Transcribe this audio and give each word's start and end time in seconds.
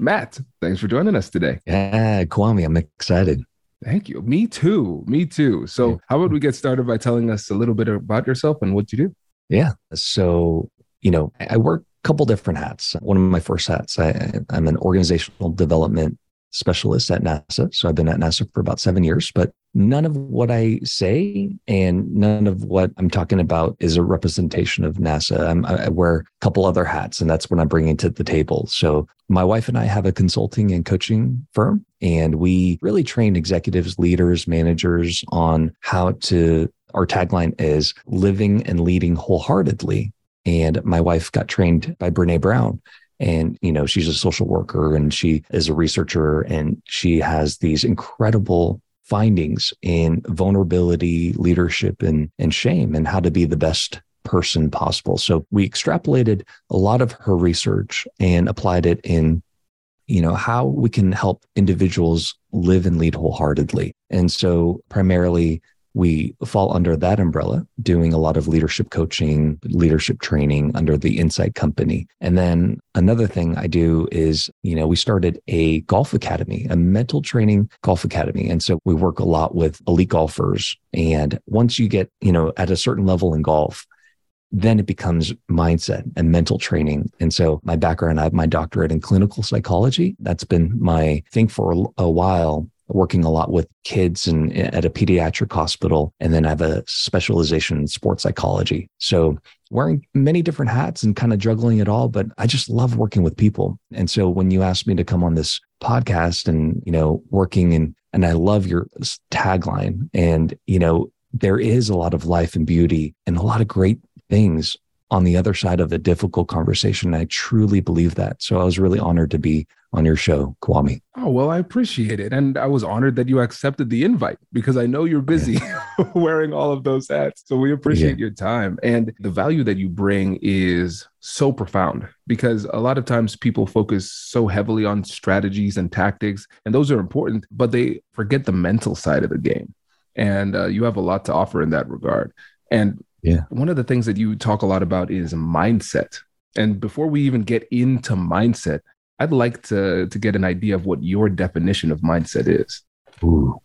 Mat, 0.00 0.38
thanks 0.60 0.80
for 0.80 0.88
joining 0.88 1.16
us 1.16 1.30
today. 1.30 1.58
Yeah, 1.66 2.24
Kwame, 2.24 2.64
I'm 2.64 2.76
excited. 2.76 3.42
Thank 3.84 4.08
you. 4.08 4.22
Me 4.22 4.46
too. 4.46 5.04
Me 5.06 5.24
too. 5.24 5.66
So, 5.66 6.00
how 6.08 6.18
about 6.18 6.32
we 6.32 6.40
get 6.40 6.54
started 6.54 6.86
by 6.86 6.96
telling 6.96 7.30
us 7.30 7.48
a 7.48 7.54
little 7.54 7.74
bit 7.74 7.88
about 7.88 8.26
yourself 8.26 8.58
and 8.60 8.74
what 8.74 8.92
you 8.92 8.98
do? 8.98 9.14
Yeah. 9.48 9.72
So, 9.94 10.68
you 11.00 11.10
know, 11.10 11.32
I 11.38 11.56
work 11.56 11.82
a 11.82 12.06
couple 12.06 12.26
different 12.26 12.58
hats. 12.58 12.96
One 13.00 13.16
of 13.16 13.22
my 13.22 13.40
first 13.40 13.68
hats, 13.68 13.98
I, 13.98 14.40
I'm 14.50 14.66
an 14.66 14.76
organizational 14.78 15.50
development 15.50 16.18
specialist 16.50 17.10
at 17.10 17.22
NASA. 17.22 17.72
So 17.74 17.88
I've 17.88 17.94
been 17.94 18.08
at 18.08 18.18
NASA 18.18 18.52
for 18.52 18.60
about 18.60 18.80
seven 18.80 19.04
years, 19.04 19.30
but 19.32 19.52
none 19.74 20.04
of 20.04 20.16
what 20.16 20.50
I 20.50 20.80
say 20.82 21.50
and 21.66 22.14
none 22.14 22.46
of 22.46 22.64
what 22.64 22.90
I'm 22.96 23.10
talking 23.10 23.40
about 23.40 23.76
is 23.80 23.96
a 23.96 24.02
representation 24.02 24.84
of 24.84 24.96
NASA. 24.96 25.46
I'm, 25.46 25.64
i 25.66 25.88
wear 25.88 26.18
a 26.18 26.24
couple 26.40 26.64
other 26.64 26.84
hats, 26.84 27.20
and 27.20 27.28
that's 27.28 27.50
what 27.50 27.60
I'm 27.60 27.68
bringing 27.68 27.96
to 27.98 28.10
the 28.10 28.24
table. 28.24 28.66
So 28.66 29.06
my 29.28 29.44
wife 29.44 29.68
and 29.68 29.78
I 29.78 29.84
have 29.84 30.06
a 30.06 30.12
consulting 30.12 30.72
and 30.72 30.84
coaching 30.84 31.46
firm, 31.52 31.84
and 32.00 32.36
we 32.36 32.78
really 32.80 33.04
train 33.04 33.36
executives, 33.36 33.98
leaders, 33.98 34.46
managers 34.46 35.24
on 35.28 35.74
how 35.80 36.12
to. 36.12 36.72
Our 36.94 37.06
tagline 37.06 37.54
is 37.60 37.92
living 38.06 38.62
and 38.62 38.80
leading 38.80 39.14
wholeheartedly. 39.14 40.10
And 40.46 40.82
my 40.84 41.02
wife 41.02 41.30
got 41.30 41.46
trained 41.46 41.94
by 41.98 42.08
Brene 42.08 42.40
Brown 42.40 42.80
and, 43.20 43.58
you 43.60 43.72
know, 43.72 43.86
she's 43.86 44.08
a 44.08 44.14
social 44.14 44.46
worker 44.46 44.94
and 44.94 45.12
she 45.12 45.42
is 45.50 45.68
a 45.68 45.74
researcher 45.74 46.42
and 46.42 46.80
she 46.84 47.18
has 47.18 47.58
these 47.58 47.84
incredible 47.84 48.80
findings 49.04 49.72
in 49.82 50.22
vulnerability, 50.26 51.32
leadership, 51.34 52.02
and, 52.02 52.30
and 52.38 52.54
shame 52.54 52.94
and 52.94 53.08
how 53.08 53.20
to 53.20 53.30
be 53.30 53.44
the 53.44 53.56
best 53.56 54.00
person 54.24 54.70
possible. 54.70 55.16
So 55.16 55.46
we 55.50 55.68
extrapolated 55.68 56.42
a 56.70 56.76
lot 56.76 57.00
of 57.00 57.12
her 57.12 57.36
research 57.36 58.06
and 58.20 58.48
applied 58.48 58.86
it 58.86 59.00
in 59.02 59.42
you 60.08 60.22
know 60.22 60.34
how 60.34 60.64
we 60.64 60.88
can 60.88 61.12
help 61.12 61.44
individuals 61.54 62.34
live 62.52 62.86
and 62.86 62.98
lead 62.98 63.14
wholeheartedly 63.14 63.94
and 64.08 64.32
so 64.32 64.80
primarily 64.88 65.60
we 65.94 66.34
fall 66.44 66.74
under 66.74 66.96
that 66.96 67.20
umbrella, 67.20 67.66
doing 67.82 68.12
a 68.12 68.18
lot 68.18 68.36
of 68.36 68.48
leadership 68.48 68.90
coaching, 68.90 69.58
leadership 69.64 70.20
training 70.20 70.72
under 70.74 70.96
the 70.96 71.18
Insight 71.18 71.54
Company. 71.54 72.06
And 72.20 72.36
then 72.36 72.78
another 72.94 73.26
thing 73.26 73.56
I 73.56 73.66
do 73.66 74.08
is, 74.12 74.50
you 74.62 74.74
know, 74.74 74.86
we 74.86 74.96
started 74.96 75.40
a 75.48 75.80
golf 75.82 76.14
academy, 76.14 76.66
a 76.70 76.76
mental 76.76 77.22
training 77.22 77.70
golf 77.82 78.04
academy. 78.04 78.48
And 78.48 78.62
so 78.62 78.78
we 78.84 78.94
work 78.94 79.18
a 79.18 79.24
lot 79.24 79.54
with 79.54 79.80
elite 79.88 80.10
golfers. 80.10 80.76
And 80.92 81.38
once 81.46 81.78
you 81.78 81.88
get, 81.88 82.10
you 82.20 82.32
know, 82.32 82.52
at 82.56 82.70
a 82.70 82.76
certain 82.76 83.06
level 83.06 83.34
in 83.34 83.42
golf, 83.42 83.86
then 84.50 84.78
it 84.78 84.86
becomes 84.86 85.32
mindset 85.50 86.04
and 86.16 86.32
mental 86.32 86.58
training. 86.58 87.10
And 87.20 87.34
so 87.34 87.60
my 87.64 87.76
background, 87.76 88.18
I 88.18 88.24
have 88.24 88.32
my 88.32 88.46
doctorate 88.46 88.92
in 88.92 89.00
clinical 89.00 89.42
psychology. 89.42 90.16
That's 90.20 90.44
been 90.44 90.72
my 90.80 91.22
thing 91.30 91.48
for 91.48 91.90
a 91.98 92.08
while 92.08 92.68
working 92.88 93.24
a 93.24 93.30
lot 93.30 93.50
with 93.50 93.68
kids 93.84 94.26
and 94.26 94.52
eh, 94.56 94.70
at 94.72 94.84
a 94.84 94.90
pediatric 94.90 95.52
hospital. 95.52 96.12
And 96.20 96.32
then 96.32 96.44
I 96.44 96.50
have 96.50 96.60
a 96.60 96.84
specialization 96.86 97.78
in 97.78 97.86
sports 97.86 98.22
psychology. 98.22 98.88
So 98.98 99.38
wearing 99.70 100.06
many 100.14 100.42
different 100.42 100.70
hats 100.70 101.02
and 101.02 101.14
kind 101.14 101.32
of 101.32 101.38
juggling 101.38 101.78
it 101.78 101.88
all, 101.88 102.08
but 102.08 102.26
I 102.38 102.46
just 102.46 102.68
love 102.68 102.96
working 102.96 103.22
with 103.22 103.36
people. 103.36 103.78
And 103.92 104.10
so 104.10 104.28
when 104.28 104.50
you 104.50 104.62
asked 104.62 104.86
me 104.86 104.94
to 104.94 105.04
come 105.04 105.22
on 105.22 105.34
this 105.34 105.60
podcast 105.82 106.48
and, 106.48 106.82
you 106.84 106.92
know, 106.92 107.22
working 107.30 107.74
and, 107.74 107.94
and 108.12 108.24
I 108.24 108.32
love 108.32 108.66
your 108.66 108.88
tagline 109.30 110.08
and, 110.14 110.58
you 110.66 110.78
know, 110.78 111.10
there 111.32 111.58
is 111.58 111.88
a 111.88 111.96
lot 111.96 112.14
of 112.14 112.24
life 112.24 112.56
and 112.56 112.66
beauty 112.66 113.14
and 113.26 113.36
a 113.36 113.42
lot 113.42 113.60
of 113.60 113.68
great 113.68 113.98
things 114.30 114.76
on 115.10 115.24
the 115.24 115.36
other 115.36 115.54
side 115.54 115.80
of 115.80 115.92
a 115.92 115.98
difficult 115.98 116.48
conversation. 116.48 117.14
I 117.14 117.24
truly 117.26 117.80
believe 117.80 118.14
that. 118.16 118.42
So 118.42 118.60
I 118.60 118.64
was 118.64 118.78
really 118.78 118.98
honored 118.98 119.30
to 119.32 119.38
be 119.38 119.66
on 119.92 120.04
your 120.04 120.16
show, 120.16 120.54
Kwame. 120.60 121.00
Oh, 121.16 121.30
well, 121.30 121.50
I 121.50 121.58
appreciate 121.58 122.20
it. 122.20 122.32
And 122.32 122.58
I 122.58 122.66
was 122.66 122.84
honored 122.84 123.16
that 123.16 123.28
you 123.28 123.40
accepted 123.40 123.88
the 123.88 124.04
invite 124.04 124.38
because 124.52 124.76
I 124.76 124.84
know 124.86 125.04
you're 125.04 125.22
busy 125.22 125.54
yeah. 125.54 125.82
wearing 126.14 126.52
all 126.52 126.72
of 126.72 126.84
those 126.84 127.08
hats. 127.08 127.44
So 127.46 127.56
we 127.56 127.72
appreciate 127.72 128.18
yeah. 128.18 128.26
your 128.26 128.30
time. 128.30 128.78
And 128.82 129.14
the 129.18 129.30
value 129.30 129.64
that 129.64 129.78
you 129.78 129.88
bring 129.88 130.38
is 130.42 131.08
so 131.20 131.52
profound 131.52 132.06
because 132.26 132.66
a 132.66 132.78
lot 132.78 132.98
of 132.98 133.06
times 133.06 133.34
people 133.34 133.66
focus 133.66 134.12
so 134.12 134.46
heavily 134.46 134.84
on 134.84 135.04
strategies 135.04 135.78
and 135.78 135.90
tactics, 135.90 136.46
and 136.66 136.74
those 136.74 136.90
are 136.90 137.00
important, 137.00 137.46
but 137.50 137.72
they 137.72 138.02
forget 138.12 138.44
the 138.44 138.52
mental 138.52 138.94
side 138.94 139.24
of 139.24 139.30
the 139.30 139.38
game. 139.38 139.74
And 140.16 140.54
uh, 140.54 140.66
you 140.66 140.84
have 140.84 140.96
a 140.96 141.00
lot 141.00 141.24
to 141.26 141.32
offer 141.32 141.62
in 141.62 141.70
that 141.70 141.88
regard. 141.88 142.32
And 142.70 143.02
yeah. 143.28 143.42
one 143.50 143.68
of 143.68 143.76
the 143.76 143.84
things 143.84 144.06
that 144.06 144.16
you 144.16 144.36
talk 144.36 144.62
a 144.62 144.66
lot 144.66 144.82
about 144.82 145.10
is 145.10 145.34
mindset. 145.34 146.18
And 146.56 146.80
before 146.80 147.06
we 147.06 147.22
even 147.22 147.42
get 147.42 147.68
into 147.70 148.14
mindset, 148.14 148.80
I'd 149.18 149.32
like 149.32 149.62
to 149.64 150.06
to 150.06 150.18
get 150.18 150.36
an 150.36 150.44
idea 150.44 150.74
of 150.74 150.86
what 150.86 151.02
your 151.02 151.28
definition 151.28 151.92
of 151.92 152.00
mindset 152.00 152.48
is. 152.48 152.82
Ooh, 153.22 153.60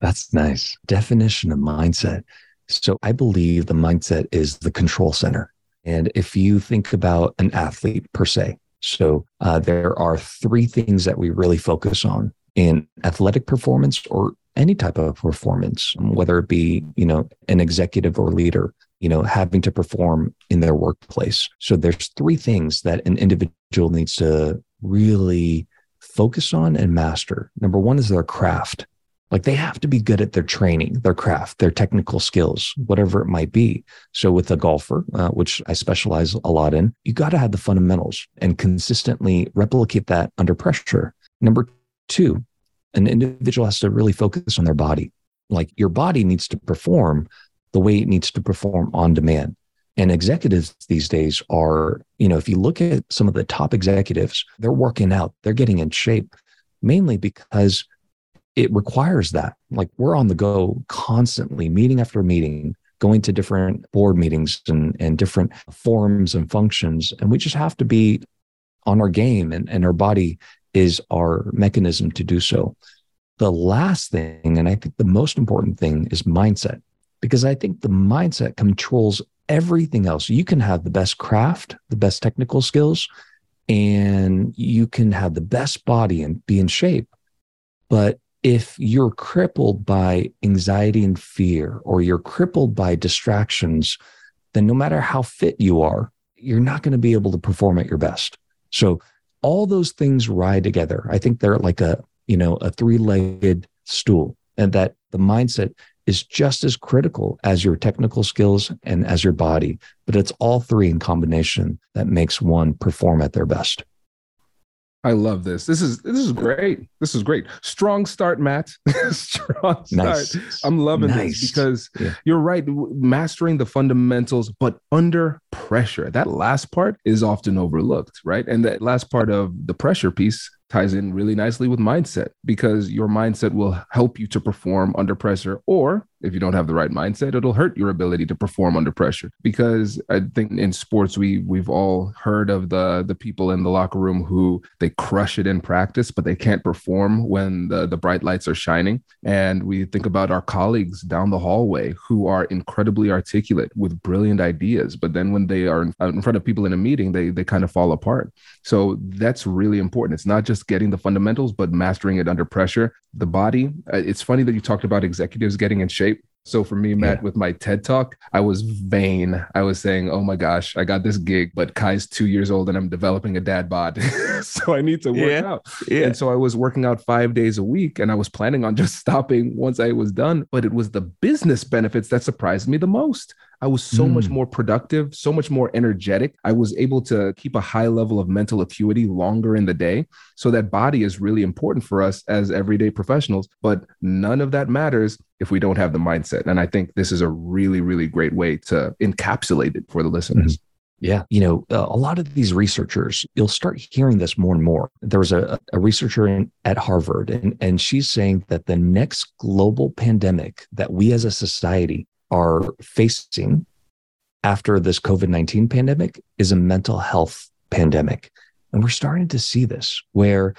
that's 0.00 0.32
nice. 0.32 0.76
Definition 0.86 1.52
of 1.52 1.58
mindset. 1.58 2.24
So 2.68 2.98
I 3.02 3.12
believe 3.12 3.66
the 3.66 3.74
mindset 3.74 4.26
is 4.32 4.58
the 4.58 4.70
control 4.70 5.12
center. 5.12 5.52
And 5.84 6.12
if 6.14 6.36
you 6.36 6.60
think 6.60 6.92
about 6.92 7.34
an 7.38 7.50
athlete 7.52 8.06
per 8.12 8.26
se, 8.26 8.58
so 8.80 9.24
uh, 9.40 9.58
there 9.58 9.98
are 9.98 10.18
three 10.18 10.66
things 10.66 11.04
that 11.04 11.18
we 11.18 11.30
really 11.30 11.56
focus 11.56 12.04
on 12.04 12.32
in 12.54 12.86
athletic 13.04 13.46
performance 13.46 14.06
or 14.08 14.32
any 14.56 14.74
type 14.74 14.98
of 14.98 15.14
performance, 15.16 15.94
whether 15.98 16.38
it 16.38 16.48
be, 16.48 16.84
you 16.96 17.06
know, 17.06 17.28
an 17.48 17.60
executive 17.60 18.18
or 18.18 18.30
leader, 18.30 18.74
you 19.00 19.08
know, 19.08 19.22
having 19.22 19.62
to 19.62 19.72
perform 19.72 20.34
in 20.50 20.60
their 20.60 20.74
workplace. 20.74 21.48
So 21.58 21.76
there's 21.76 22.08
three 22.16 22.36
things 22.36 22.82
that 22.82 23.06
an 23.06 23.16
individual 23.16 23.90
needs 23.90 24.14
to 24.16 24.62
really 24.82 25.66
focus 26.00 26.52
on 26.54 26.76
and 26.76 26.94
master. 26.94 27.50
Number 27.60 27.78
one 27.78 27.98
is 27.98 28.08
their 28.08 28.22
craft. 28.22 28.86
Like 29.30 29.42
they 29.42 29.54
have 29.54 29.78
to 29.80 29.88
be 29.88 30.00
good 30.00 30.20
at 30.22 30.32
their 30.32 30.42
training, 30.42 30.94
their 31.00 31.14
craft, 31.14 31.58
their 31.58 31.70
technical 31.70 32.18
skills, 32.18 32.72
whatever 32.86 33.20
it 33.20 33.28
might 33.28 33.52
be. 33.52 33.84
So 34.12 34.32
with 34.32 34.50
a 34.50 34.56
golfer, 34.56 35.04
uh, 35.12 35.28
which 35.28 35.60
I 35.66 35.74
specialize 35.74 36.32
a 36.32 36.50
lot 36.50 36.72
in, 36.72 36.94
you 37.04 37.12
got 37.12 37.30
to 37.30 37.38
have 37.38 37.52
the 37.52 37.58
fundamentals 37.58 38.26
and 38.38 38.56
consistently 38.56 39.50
replicate 39.54 40.06
that 40.06 40.32
under 40.38 40.54
pressure. 40.54 41.14
Number 41.42 41.68
two, 42.08 42.42
an 42.94 43.06
individual 43.06 43.66
has 43.66 43.78
to 43.80 43.90
really 43.90 44.12
focus 44.12 44.58
on 44.58 44.64
their 44.64 44.74
body. 44.74 45.12
Like 45.50 45.70
your 45.76 45.90
body 45.90 46.24
needs 46.24 46.48
to 46.48 46.58
perform 46.58 47.28
the 47.72 47.80
way 47.80 47.98
it 47.98 48.08
needs 48.08 48.30
to 48.32 48.42
perform 48.42 48.90
on 48.94 49.14
demand. 49.14 49.56
And 49.96 50.12
executives 50.12 50.74
these 50.88 51.08
days 51.08 51.42
are, 51.50 52.02
you 52.18 52.28
know, 52.28 52.36
if 52.36 52.48
you 52.48 52.56
look 52.56 52.80
at 52.80 53.04
some 53.10 53.26
of 53.26 53.34
the 53.34 53.44
top 53.44 53.74
executives, 53.74 54.44
they're 54.58 54.72
working 54.72 55.12
out, 55.12 55.34
they're 55.42 55.52
getting 55.52 55.80
in 55.80 55.90
shape, 55.90 56.36
mainly 56.82 57.16
because 57.16 57.84
it 58.54 58.72
requires 58.72 59.32
that. 59.32 59.54
Like 59.70 59.90
we're 59.96 60.16
on 60.16 60.28
the 60.28 60.34
go 60.34 60.82
constantly, 60.88 61.68
meeting 61.68 62.00
after 62.00 62.22
meeting, 62.22 62.76
going 63.00 63.22
to 63.22 63.32
different 63.32 63.90
board 63.92 64.16
meetings 64.16 64.62
and, 64.68 64.96
and 65.00 65.18
different 65.18 65.52
forums 65.70 66.34
and 66.34 66.50
functions. 66.50 67.12
And 67.20 67.30
we 67.30 67.38
just 67.38 67.54
have 67.54 67.76
to 67.78 67.84
be 67.84 68.22
on 68.86 69.00
our 69.00 69.08
game, 69.08 69.52
and, 69.52 69.68
and 69.68 69.84
our 69.84 69.92
body 69.92 70.38
is 70.74 71.00
our 71.10 71.50
mechanism 71.52 72.10
to 72.12 72.24
do 72.24 72.40
so. 72.40 72.76
The 73.38 73.52
last 73.52 74.10
thing, 74.10 74.58
and 74.58 74.68
I 74.68 74.74
think 74.74 74.96
the 74.96 75.04
most 75.04 75.38
important 75.38 75.78
thing, 75.78 76.08
is 76.10 76.22
mindset, 76.22 76.82
because 77.20 77.44
I 77.44 77.54
think 77.54 77.80
the 77.80 77.88
mindset 77.88 78.56
controls 78.56 79.22
everything 79.48 80.06
else. 80.06 80.28
You 80.28 80.44
can 80.44 80.60
have 80.60 80.84
the 80.84 80.90
best 80.90 81.18
craft, 81.18 81.76
the 81.88 81.96
best 81.96 82.22
technical 82.22 82.62
skills, 82.62 83.08
and 83.68 84.54
you 84.56 84.86
can 84.86 85.12
have 85.12 85.34
the 85.34 85.40
best 85.40 85.84
body 85.84 86.22
and 86.22 86.44
be 86.46 86.58
in 86.58 86.68
shape. 86.68 87.08
But 87.88 88.18
if 88.42 88.78
you're 88.78 89.10
crippled 89.10 89.84
by 89.84 90.30
anxiety 90.42 91.04
and 91.04 91.18
fear, 91.18 91.80
or 91.84 92.02
you're 92.02 92.18
crippled 92.18 92.74
by 92.74 92.94
distractions, 92.94 93.98
then 94.54 94.66
no 94.66 94.74
matter 94.74 95.00
how 95.00 95.22
fit 95.22 95.56
you 95.58 95.82
are, 95.82 96.12
you're 96.36 96.60
not 96.60 96.82
going 96.82 96.92
to 96.92 96.98
be 96.98 97.14
able 97.14 97.32
to 97.32 97.38
perform 97.38 97.78
at 97.78 97.86
your 97.86 97.98
best. 97.98 98.38
So 98.70 99.00
all 99.42 99.66
those 99.66 99.92
things 99.92 100.28
ride 100.28 100.64
together. 100.64 101.06
I 101.10 101.18
think 101.18 101.40
they're 101.40 101.58
like 101.58 101.80
a, 101.80 102.02
you 102.26 102.36
know, 102.36 102.56
a 102.56 102.70
three-legged 102.70 103.66
stool 103.84 104.36
and 104.56 104.72
that 104.72 104.94
the 105.10 105.18
mindset 105.18 105.74
is 106.08 106.22
just 106.22 106.64
as 106.64 106.74
critical 106.74 107.38
as 107.44 107.62
your 107.62 107.76
technical 107.76 108.22
skills 108.22 108.72
and 108.82 109.06
as 109.06 109.22
your 109.22 109.34
body, 109.34 109.78
but 110.06 110.16
it's 110.16 110.32
all 110.40 110.58
three 110.58 110.88
in 110.88 110.98
combination 110.98 111.78
that 111.94 112.06
makes 112.06 112.40
one 112.40 112.72
perform 112.72 113.20
at 113.20 113.34
their 113.34 113.44
best. 113.44 113.84
I 115.04 115.12
love 115.12 115.44
this. 115.44 115.66
This 115.66 115.82
is 115.82 116.02
this 116.02 116.16
is 116.16 116.32
great. 116.32 116.88
This 116.98 117.14
is 117.14 117.22
great. 117.22 117.46
Strong 117.62 118.06
start, 118.06 118.40
Mat. 118.40 118.70
Strong 119.10 119.86
start. 119.86 119.92
Nice. 119.92 120.64
I'm 120.64 120.78
loving 120.78 121.10
nice. 121.10 121.40
this 121.40 121.52
because 121.52 121.90
yeah. 122.00 122.14
you're 122.24 122.38
right. 122.38 122.64
Mastering 122.66 123.58
the 123.58 123.66
fundamentals, 123.66 124.50
but 124.58 124.78
under 124.90 125.40
pressure. 125.52 126.10
That 126.10 126.26
last 126.26 126.72
part 126.72 126.98
is 127.04 127.22
often 127.22 127.58
overlooked, 127.58 128.20
right? 128.24 128.46
And 128.48 128.64
that 128.64 128.82
last 128.82 129.10
part 129.10 129.30
of 129.30 129.52
the 129.66 129.74
pressure 129.74 130.10
piece 130.10 130.50
ties 130.70 130.94
in 130.94 131.14
really 131.14 131.34
nicely 131.34 131.68
with 131.68 131.78
mindset 131.78 132.28
because 132.44 132.90
your 132.90 133.08
mindset 133.08 133.52
will 133.52 133.80
help 133.90 134.18
you 134.18 134.26
to 134.26 134.40
perform 134.40 134.94
under 134.98 135.14
pressure 135.14 135.60
or 135.66 136.06
if 136.22 136.32
you 136.34 136.40
don't 136.40 136.54
have 136.54 136.66
the 136.66 136.74
right 136.74 136.90
mindset 136.90 137.34
it'll 137.34 137.52
hurt 137.52 137.76
your 137.76 137.90
ability 137.90 138.26
to 138.26 138.34
perform 138.34 138.76
under 138.76 138.92
pressure. 138.92 139.30
Because 139.42 140.00
i 140.08 140.20
think 140.34 140.52
in 140.52 140.72
sports 140.72 141.16
we 141.18 141.38
we've 141.38 141.68
all 141.68 142.12
heard 142.20 142.50
of 142.50 142.68
the 142.68 143.04
the 143.06 143.14
people 143.14 143.50
in 143.50 143.62
the 143.62 143.70
locker 143.70 143.98
room 143.98 144.24
who 144.24 144.62
they 144.80 144.90
crush 144.90 145.38
it 145.38 145.46
in 145.46 145.60
practice 145.60 146.10
but 146.10 146.24
they 146.24 146.36
can't 146.36 146.64
perform 146.64 147.28
when 147.28 147.68
the 147.68 147.86
the 147.86 147.96
bright 147.96 148.22
lights 148.22 148.48
are 148.48 148.54
shining. 148.54 149.02
And 149.24 149.62
we 149.64 149.84
think 149.84 150.06
about 150.06 150.30
our 150.30 150.42
colleagues 150.42 151.02
down 151.02 151.30
the 151.30 151.38
hallway 151.38 151.94
who 152.06 152.26
are 152.26 152.44
incredibly 152.44 153.10
articulate 153.10 153.70
with 153.76 154.00
brilliant 154.02 154.40
ideas 154.40 154.96
but 154.96 155.12
then 155.12 155.32
when 155.32 155.46
they 155.46 155.66
are 155.66 155.82
in, 155.82 156.22
front 156.22 156.36
of 156.36 156.44
people 156.44 156.66
in 156.66 156.72
a 156.72 156.76
meeting 156.88 157.12
they 157.12 157.30
they 157.30 157.44
kind 157.44 157.64
of 157.64 157.70
fall 157.70 157.92
apart. 157.92 158.32
So 158.62 158.98
that's 159.00 159.46
really 159.46 159.78
important. 159.78 160.14
It's 160.18 160.26
not 160.34 160.44
just 160.44 160.66
getting 160.66 160.90
the 160.90 160.98
fundamentals 161.06 161.52
but 161.52 161.72
mastering 161.72 162.16
it 162.18 162.28
under 162.28 162.44
pressure. 162.44 162.94
The 163.14 163.26
body 163.26 163.64
uh, 163.92 164.02
it's 164.10 164.22
funny 164.22 164.42
that 164.44 164.54
you 164.54 164.60
talked 164.60 164.84
about 164.84 165.04
executives 165.04 165.56
getting 165.56 165.80
in 165.80 165.88
shape. 165.88 166.07
So 166.48 166.64
for 166.64 166.76
me, 166.76 166.94
Mat, 166.94 167.18
yeah. 167.18 167.22
with 167.22 167.36
my 167.36 167.52
TED 167.52 167.84
talk, 167.84 168.16
I 168.32 168.40
was 168.40 168.62
vain. 168.62 169.44
I 169.54 169.62
was 169.62 169.78
saying, 169.78 170.10
"Oh 170.10 170.22
my 170.22 170.34
gosh, 170.34 170.76
I 170.76 170.84
got 170.84 171.02
this 171.02 171.18
gig, 171.18 171.52
but 171.54 171.74
Kai's 171.74 172.06
two 172.06 172.26
years 172.26 172.50
old 172.50 172.68
and 172.68 172.78
I'm 172.78 172.88
developing 172.88 173.36
a 173.36 173.40
dad 173.40 173.68
bod, 173.68 174.00
so 174.42 174.74
I 174.74 174.80
need 174.80 175.02
to 175.02 175.12
work 175.12 175.30
yeah. 175.30 175.44
out." 175.44 175.66
Yeah. 175.88 176.06
And 176.06 176.16
so 176.16 176.30
I 176.30 176.36
was 176.36 176.56
working 176.56 176.84
out 176.84 177.04
five 177.04 177.34
days 177.34 177.58
a 177.58 177.62
week, 177.62 177.98
and 177.98 178.10
I 178.10 178.14
was 178.14 178.28
planning 178.28 178.64
on 178.64 178.76
just 178.76 178.96
stopping 179.04 179.56
once 179.56 179.78
I 179.78 179.92
was 179.92 180.10
done. 180.10 180.48
But 180.50 180.64
it 180.64 180.72
was 180.72 180.90
the 180.90 181.02
business 181.02 181.64
benefits 181.64 182.08
that 182.08 182.22
surprised 182.22 182.68
me 182.68 182.78
the 182.78 182.86
most. 182.86 183.34
I 183.60 183.66
was 183.66 183.82
so 183.82 184.04
mm. 184.04 184.12
much 184.12 184.28
more 184.28 184.46
productive, 184.46 185.14
so 185.14 185.32
much 185.32 185.50
more 185.50 185.70
energetic. 185.74 186.36
I 186.44 186.52
was 186.52 186.76
able 186.76 187.02
to 187.02 187.32
keep 187.36 187.56
a 187.56 187.60
high 187.60 187.88
level 187.88 188.20
of 188.20 188.28
mental 188.28 188.60
acuity 188.60 189.06
longer 189.06 189.56
in 189.56 189.66
the 189.66 189.74
day. 189.74 190.06
So 190.36 190.50
that 190.52 190.70
body 190.70 191.02
is 191.02 191.20
really 191.20 191.42
important 191.42 191.84
for 191.84 192.02
us 192.02 192.22
as 192.28 192.50
everyday 192.50 192.90
professionals. 192.90 193.48
But 193.62 193.84
none 194.00 194.40
of 194.40 194.52
that 194.52 194.68
matters 194.68 195.18
if 195.40 195.50
we 195.50 195.58
don't 195.58 195.76
have 195.76 195.92
the 195.92 195.98
mindset. 195.98 196.46
And 196.46 196.60
I 196.60 196.66
think 196.66 196.94
this 196.94 197.10
is 197.10 197.20
a 197.20 197.28
really, 197.28 197.80
really 197.80 198.06
great 198.06 198.32
way 198.32 198.56
to 198.68 198.94
encapsulate 199.02 199.76
it 199.76 199.84
for 199.88 200.02
the 200.02 200.08
listeners. 200.08 200.56
Mm. 200.56 200.60
Yeah. 201.00 201.22
You 201.30 201.40
know, 201.40 201.64
a 201.70 201.96
lot 201.96 202.18
of 202.18 202.34
these 202.34 202.52
researchers, 202.52 203.24
you'll 203.36 203.46
start 203.46 203.80
hearing 203.90 204.18
this 204.18 204.36
more 204.36 204.54
and 204.54 204.64
more. 204.64 204.90
There 205.00 205.20
was 205.20 205.30
a, 205.30 205.58
a 205.72 205.78
researcher 205.78 206.26
in, 206.26 206.50
at 206.64 206.76
Harvard, 206.76 207.30
and, 207.30 207.56
and 207.60 207.80
she's 207.80 208.10
saying 208.10 208.44
that 208.48 208.66
the 208.66 208.74
next 208.74 209.32
global 209.38 209.90
pandemic 209.90 210.66
that 210.72 210.92
we 210.92 211.12
as 211.12 211.24
a 211.24 211.30
society 211.30 212.08
are 212.30 212.62
facing 212.80 213.66
after 214.44 214.78
this 214.78 215.00
COVID 215.00 215.28
19 215.28 215.68
pandemic 215.68 216.22
is 216.38 216.52
a 216.52 216.56
mental 216.56 216.98
health 216.98 217.50
pandemic. 217.70 218.30
And 218.72 218.82
we're 218.82 218.90
starting 218.90 219.28
to 219.28 219.38
see 219.38 219.64
this 219.64 220.02
where 220.12 220.54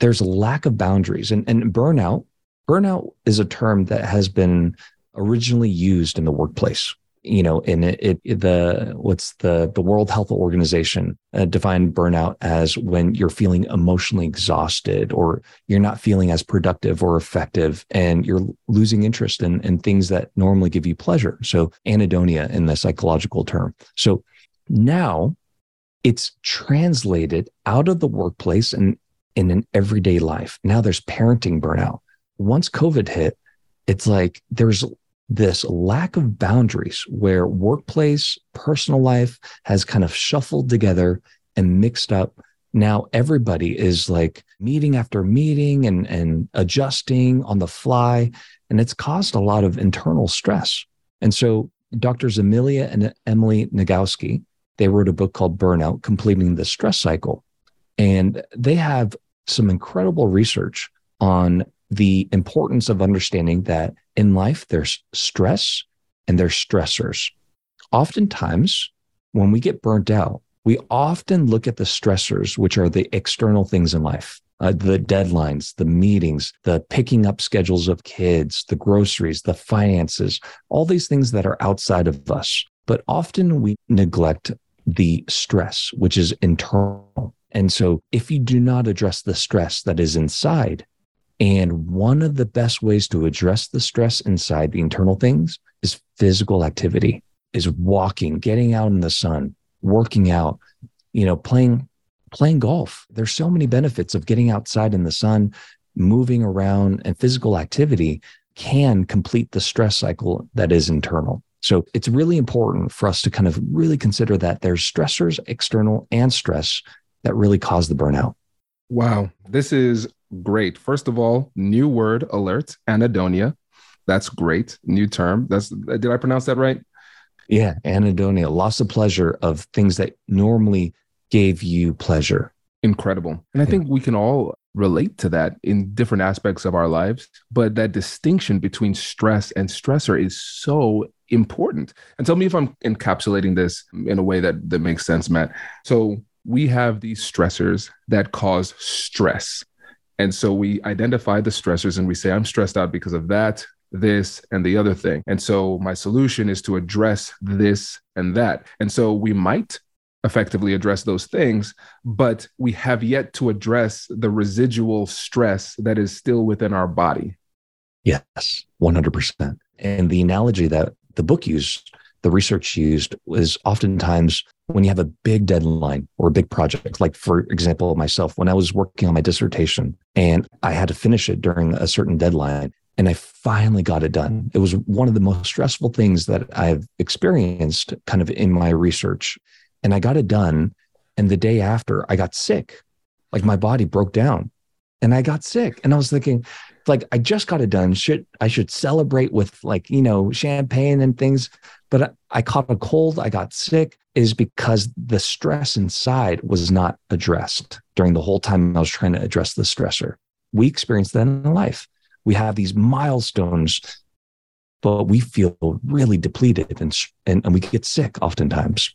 there's 0.00 0.20
a 0.20 0.24
lack 0.24 0.66
of 0.66 0.76
boundaries 0.76 1.30
and, 1.30 1.48
and 1.48 1.72
burnout. 1.72 2.24
Burnout 2.68 3.12
is 3.24 3.38
a 3.38 3.44
term 3.44 3.86
that 3.86 4.04
has 4.04 4.28
been 4.28 4.76
originally 5.14 5.68
used 5.68 6.18
in 6.18 6.24
the 6.24 6.32
workplace 6.32 6.94
you 7.22 7.42
know, 7.42 7.60
in 7.60 7.84
it, 7.84 8.20
it, 8.24 8.40
the 8.40 8.92
what's 8.96 9.34
the 9.36 9.70
the 9.74 9.80
World 9.80 10.10
Health 10.10 10.30
Organization 10.30 11.16
uh, 11.32 11.44
defined 11.44 11.94
burnout 11.94 12.36
as 12.40 12.76
when 12.76 13.14
you're 13.14 13.30
feeling 13.30 13.64
emotionally 13.64 14.26
exhausted 14.26 15.12
or 15.12 15.42
you're 15.68 15.80
not 15.80 16.00
feeling 16.00 16.30
as 16.30 16.42
productive 16.42 17.02
or 17.02 17.16
effective, 17.16 17.86
and 17.90 18.26
you're 18.26 18.46
losing 18.66 19.04
interest 19.04 19.42
in 19.42 19.60
in 19.60 19.78
things 19.78 20.08
that 20.08 20.30
normally 20.36 20.70
give 20.70 20.86
you 20.86 20.94
pleasure. 20.94 21.38
So 21.42 21.72
anhedonia 21.86 22.50
in 22.50 22.66
the 22.66 22.76
psychological 22.76 23.44
term. 23.44 23.74
So 23.96 24.24
now 24.68 25.36
it's 26.02 26.32
translated 26.42 27.48
out 27.66 27.88
of 27.88 28.00
the 28.00 28.08
workplace 28.08 28.72
and 28.72 28.98
in 29.36 29.50
an 29.50 29.64
everyday 29.72 30.18
life. 30.18 30.58
Now 30.64 30.80
there's 30.80 31.00
parenting 31.00 31.60
burnout. 31.60 32.00
Once 32.38 32.68
COVID 32.68 33.08
hit, 33.08 33.38
it's 33.86 34.06
like 34.06 34.42
there's 34.50 34.84
this 35.28 35.64
lack 35.64 36.16
of 36.16 36.38
boundaries 36.38 37.04
where 37.08 37.46
workplace, 37.46 38.38
personal 38.52 39.00
life 39.00 39.38
has 39.64 39.84
kind 39.84 40.04
of 40.04 40.14
shuffled 40.14 40.68
together 40.68 41.20
and 41.56 41.80
mixed 41.80 42.12
up. 42.12 42.38
Now 42.72 43.06
everybody 43.12 43.78
is 43.78 44.08
like 44.08 44.44
meeting 44.60 44.96
after 44.96 45.22
meeting 45.22 45.86
and, 45.86 46.06
and 46.06 46.48
adjusting 46.54 47.44
on 47.44 47.58
the 47.58 47.68
fly. 47.68 48.30
And 48.70 48.80
it's 48.80 48.94
caused 48.94 49.34
a 49.34 49.40
lot 49.40 49.64
of 49.64 49.78
internal 49.78 50.28
stress. 50.28 50.84
And 51.20 51.32
so 51.32 51.70
Doctors 51.98 52.38
Amelia 52.38 52.88
and 52.90 53.12
Emily 53.26 53.66
Nagoski, 53.66 54.42
they 54.78 54.88
wrote 54.88 55.08
a 55.08 55.12
book 55.12 55.34
called 55.34 55.58
Burnout, 55.58 56.02
Completing 56.02 56.54
the 56.54 56.64
Stress 56.64 56.98
Cycle. 56.98 57.44
And 57.98 58.42
they 58.56 58.74
have 58.74 59.14
some 59.46 59.68
incredible 59.68 60.28
research 60.28 60.90
on 61.20 61.64
the 61.92 62.26
importance 62.32 62.88
of 62.88 63.02
understanding 63.02 63.62
that 63.64 63.94
in 64.16 64.34
life 64.34 64.66
there's 64.68 65.04
stress 65.12 65.84
and 66.26 66.38
there's 66.38 66.54
stressors. 66.54 67.30
Oftentimes, 67.92 68.90
when 69.32 69.50
we 69.50 69.60
get 69.60 69.82
burnt 69.82 70.10
out, 70.10 70.40
we 70.64 70.78
often 70.90 71.46
look 71.46 71.66
at 71.66 71.76
the 71.76 71.84
stressors, 71.84 72.56
which 72.56 72.78
are 72.78 72.88
the 72.88 73.08
external 73.12 73.64
things 73.64 73.92
in 73.92 74.02
life. 74.02 74.40
Uh, 74.60 74.72
the 74.72 74.98
deadlines, 74.98 75.74
the 75.74 75.84
meetings, 75.84 76.52
the 76.62 76.80
picking 76.88 77.26
up 77.26 77.40
schedules 77.40 77.88
of 77.88 78.04
kids, 78.04 78.64
the 78.68 78.76
groceries, 78.76 79.42
the 79.42 79.54
finances, 79.54 80.40
all 80.68 80.86
these 80.86 81.08
things 81.08 81.32
that 81.32 81.44
are 81.44 81.56
outside 81.60 82.06
of 82.06 82.30
us. 82.30 82.64
But 82.86 83.02
often 83.08 83.60
we 83.60 83.76
neglect 83.88 84.52
the 84.86 85.24
stress, 85.28 85.90
which 85.94 86.16
is 86.16 86.32
internal. 86.40 87.34
And 87.50 87.72
so 87.72 88.02
if 88.12 88.30
you 88.30 88.38
do 88.38 88.60
not 88.60 88.86
address 88.86 89.22
the 89.22 89.34
stress 89.34 89.82
that 89.82 90.00
is 90.00 90.16
inside, 90.16 90.86
and 91.40 91.88
one 91.88 92.22
of 92.22 92.36
the 92.36 92.46
best 92.46 92.82
ways 92.82 93.08
to 93.08 93.26
address 93.26 93.68
the 93.68 93.80
stress 93.80 94.20
inside 94.20 94.72
the 94.72 94.80
internal 94.80 95.16
things 95.16 95.58
is 95.82 96.00
physical 96.16 96.64
activity, 96.64 97.22
is 97.52 97.68
walking, 97.68 98.38
getting 98.38 98.74
out 98.74 98.88
in 98.88 99.00
the 99.00 99.10
sun, 99.10 99.54
working 99.80 100.30
out, 100.30 100.58
you 101.12 101.24
know, 101.26 101.36
playing 101.36 101.88
playing 102.30 102.58
golf. 102.58 103.06
There's 103.10 103.32
so 103.32 103.50
many 103.50 103.66
benefits 103.66 104.14
of 104.14 104.24
getting 104.24 104.50
outside 104.50 104.94
in 104.94 105.04
the 105.04 105.12
sun, 105.12 105.52
moving 105.94 106.42
around 106.42 107.02
and 107.04 107.18
physical 107.18 107.58
activity 107.58 108.22
can 108.54 109.04
complete 109.04 109.50
the 109.52 109.60
stress 109.60 109.96
cycle 109.96 110.48
that 110.54 110.72
is 110.72 110.88
internal. 110.88 111.42
So 111.60 111.84
it's 111.94 112.08
really 112.08 112.38
important 112.38 112.90
for 112.90 113.08
us 113.08 113.22
to 113.22 113.30
kind 113.30 113.46
of 113.46 113.58
really 113.70 113.96
consider 113.96 114.36
that 114.38 114.62
there's 114.62 114.80
stressors, 114.80 115.38
external 115.46 116.08
and 116.10 116.32
stress 116.32 116.82
that 117.22 117.34
really 117.34 117.58
cause 117.58 117.88
the 117.88 117.94
burnout. 117.94 118.34
Wow. 118.92 119.30
This 119.48 119.72
is 119.72 120.06
great. 120.42 120.76
First 120.76 121.08
of 121.08 121.18
all, 121.18 121.50
new 121.56 121.88
word 121.88 122.24
alert, 122.30 122.76
anhedonia. 122.86 123.56
That's 124.06 124.28
great. 124.28 124.78
New 124.84 125.06
term. 125.06 125.46
That's 125.48 125.70
did 125.70 126.10
I 126.10 126.18
pronounce 126.18 126.44
that 126.44 126.58
right? 126.58 126.78
Yeah, 127.48 127.76
anhedonia, 127.86 128.50
loss 128.50 128.80
of 128.80 128.90
pleasure 128.90 129.38
of 129.40 129.60
things 129.72 129.96
that 129.96 130.18
normally 130.28 130.94
gave 131.30 131.62
you 131.62 131.94
pleasure. 131.94 132.52
Incredible. 132.82 133.42
And 133.54 133.62
I 133.62 133.64
think 133.64 133.88
we 133.88 134.00
can 134.00 134.14
all 134.14 134.58
relate 134.74 135.16
to 135.18 135.30
that 135.30 135.56
in 135.62 135.94
different 135.94 136.22
aspects 136.22 136.66
of 136.66 136.74
our 136.74 136.88
lives. 136.88 137.28
But 137.50 137.74
that 137.76 137.92
distinction 137.92 138.58
between 138.58 138.94
stress 138.94 139.52
and 139.52 139.70
stressor 139.70 140.22
is 140.22 140.38
so 140.38 141.06
important. 141.30 141.94
And 142.18 142.26
tell 142.26 142.36
me 142.36 142.44
if 142.44 142.54
I'm 142.54 142.76
encapsulating 142.84 143.56
this 143.56 143.84
in 144.06 144.18
a 144.18 144.22
way 144.22 144.40
that, 144.40 144.68
that 144.68 144.80
makes 144.80 145.06
sense, 145.06 145.30
Mat. 145.30 145.54
So 145.84 146.22
we 146.44 146.66
have 146.68 147.00
these 147.00 147.22
stressors 147.22 147.90
that 148.08 148.32
cause 148.32 148.74
stress. 148.78 149.64
And 150.18 150.34
so 150.34 150.52
we 150.52 150.82
identify 150.82 151.40
the 151.40 151.50
stressors 151.50 151.98
and 151.98 152.06
we 152.06 152.14
say, 152.14 152.30
I'm 152.30 152.44
stressed 152.44 152.76
out 152.76 152.92
because 152.92 153.12
of 153.12 153.28
that, 153.28 153.66
this, 153.90 154.42
and 154.50 154.64
the 154.64 154.76
other 154.76 154.94
thing. 154.94 155.22
And 155.26 155.40
so 155.40 155.78
my 155.78 155.94
solution 155.94 156.48
is 156.48 156.62
to 156.62 156.76
address 156.76 157.32
this 157.40 158.00
and 158.16 158.36
that. 158.36 158.66
And 158.80 158.90
so 158.90 159.12
we 159.12 159.32
might 159.32 159.78
effectively 160.24 160.74
address 160.74 161.02
those 161.02 161.26
things, 161.26 161.74
but 162.04 162.46
we 162.58 162.72
have 162.72 163.02
yet 163.02 163.32
to 163.34 163.50
address 163.50 164.06
the 164.08 164.30
residual 164.30 165.06
stress 165.06 165.74
that 165.78 165.98
is 165.98 166.16
still 166.16 166.44
within 166.44 166.72
our 166.72 166.86
body. 166.86 167.36
Yes, 168.04 168.64
100%. 168.80 169.58
And 169.78 170.08
the 170.08 170.20
analogy 170.20 170.68
that 170.68 170.94
the 171.14 171.22
book 171.22 171.46
used, 171.46 171.94
the 172.22 172.30
research 172.30 172.76
used, 172.76 173.14
was 173.26 173.58
oftentimes 173.64 174.44
when 174.66 174.84
you 174.84 174.88
have 174.88 174.98
a 174.98 175.04
big 175.04 175.46
deadline 175.46 176.08
or 176.18 176.28
a 176.28 176.32
big 176.32 176.48
project, 176.50 177.00
like 177.00 177.14
for 177.14 177.40
example, 177.40 177.94
myself, 177.94 178.36
when 178.36 178.48
I 178.48 178.54
was 178.54 178.72
working 178.72 179.08
on 179.08 179.14
my 179.14 179.20
dissertation 179.20 179.96
and 180.14 180.48
I 180.62 180.72
had 180.72 180.88
to 180.88 180.94
finish 180.94 181.28
it 181.28 181.40
during 181.40 181.74
a 181.74 181.86
certain 181.86 182.16
deadline, 182.16 182.72
and 182.98 183.08
I 183.08 183.14
finally 183.14 183.82
got 183.82 184.02
it 184.02 184.12
done. 184.12 184.50
It 184.54 184.58
was 184.58 184.76
one 184.76 185.08
of 185.08 185.14
the 185.14 185.20
most 185.20 185.46
stressful 185.46 185.90
things 185.90 186.26
that 186.26 186.46
I've 186.56 186.86
experienced 186.98 187.94
kind 188.06 188.20
of 188.20 188.30
in 188.30 188.52
my 188.52 188.68
research 188.68 189.38
and 189.82 189.94
I 189.94 190.00
got 190.00 190.16
it 190.16 190.28
done. 190.28 190.74
And 191.16 191.28
the 191.28 191.36
day 191.36 191.60
after, 191.60 192.04
I 192.10 192.16
got 192.16 192.34
sick. 192.34 192.82
Like 193.32 193.44
my 193.44 193.56
body 193.56 193.84
broke 193.84 194.12
down 194.12 194.50
and 195.00 195.14
I 195.14 195.22
got 195.22 195.44
sick. 195.44 195.80
And 195.84 195.92
I 195.92 195.96
was 195.96 196.10
thinking, 196.10 196.44
like, 196.86 197.04
I 197.12 197.18
just 197.18 197.46
got 197.46 197.60
it 197.60 197.70
done. 197.70 197.94
Should 197.94 198.26
I 198.40 198.48
should 198.48 198.70
celebrate 198.70 199.32
with 199.32 199.62
like, 199.64 199.90
you 199.90 200.02
know, 200.02 200.30
champagne 200.32 201.00
and 201.00 201.16
things. 201.16 201.50
But 201.90 202.02
I, 202.02 202.10
I 202.30 202.42
caught 202.42 202.70
a 202.70 202.76
cold, 202.76 203.18
I 203.18 203.28
got 203.28 203.52
sick, 203.52 203.98
is 204.14 204.34
because 204.34 204.88
the 204.96 205.20
stress 205.20 205.76
inside 205.76 206.42
was 206.42 206.70
not 206.70 206.98
addressed 207.10 207.80
during 207.96 208.12
the 208.12 208.22
whole 208.22 208.40
time 208.40 208.76
I 208.76 208.80
was 208.80 208.90
trying 208.90 209.12
to 209.12 209.22
address 209.22 209.54
the 209.54 209.62
stressor. 209.62 210.14
We 210.52 210.66
experience 210.66 211.12
that 211.12 211.22
in 211.22 211.54
life. 211.54 211.88
We 212.24 212.34
have 212.34 212.54
these 212.54 212.74
milestones, 212.74 213.80
but 214.80 215.04
we 215.04 215.20
feel 215.20 215.56
really 215.84 216.18
depleted 216.18 216.80
and, 216.80 216.96
and, 217.26 217.44
and 217.44 217.54
we 217.54 217.60
get 217.60 217.84
sick 217.84 218.16
oftentimes. 218.22 218.94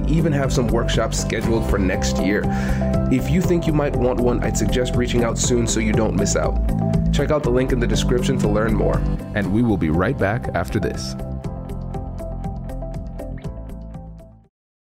we 0.01 0.13
even 0.13 0.31
have 0.31 0.51
some 0.51 0.67
workshops 0.67 1.19
scheduled 1.19 1.69
for 1.69 1.77
next 1.77 2.17
year. 2.17 2.43
If 3.11 3.29
you 3.29 3.41
think 3.41 3.67
you 3.67 3.73
might 3.73 3.95
want 3.95 4.19
one, 4.19 4.43
I'd 4.43 4.57
suggest 4.57 4.95
reaching 4.95 5.23
out 5.23 5.37
soon 5.37 5.67
so 5.67 5.79
you 5.79 5.93
don't 5.93 6.15
miss 6.15 6.35
out. 6.35 6.55
Check 7.13 7.31
out 7.31 7.43
the 7.43 7.49
link 7.49 7.71
in 7.71 7.79
the 7.79 7.87
description 7.87 8.37
to 8.39 8.47
learn 8.47 8.73
more, 8.73 8.97
and 9.35 9.53
we 9.53 9.61
will 9.61 9.77
be 9.77 9.89
right 9.89 10.17
back 10.17 10.47
after 10.53 10.79
this. 10.79 11.15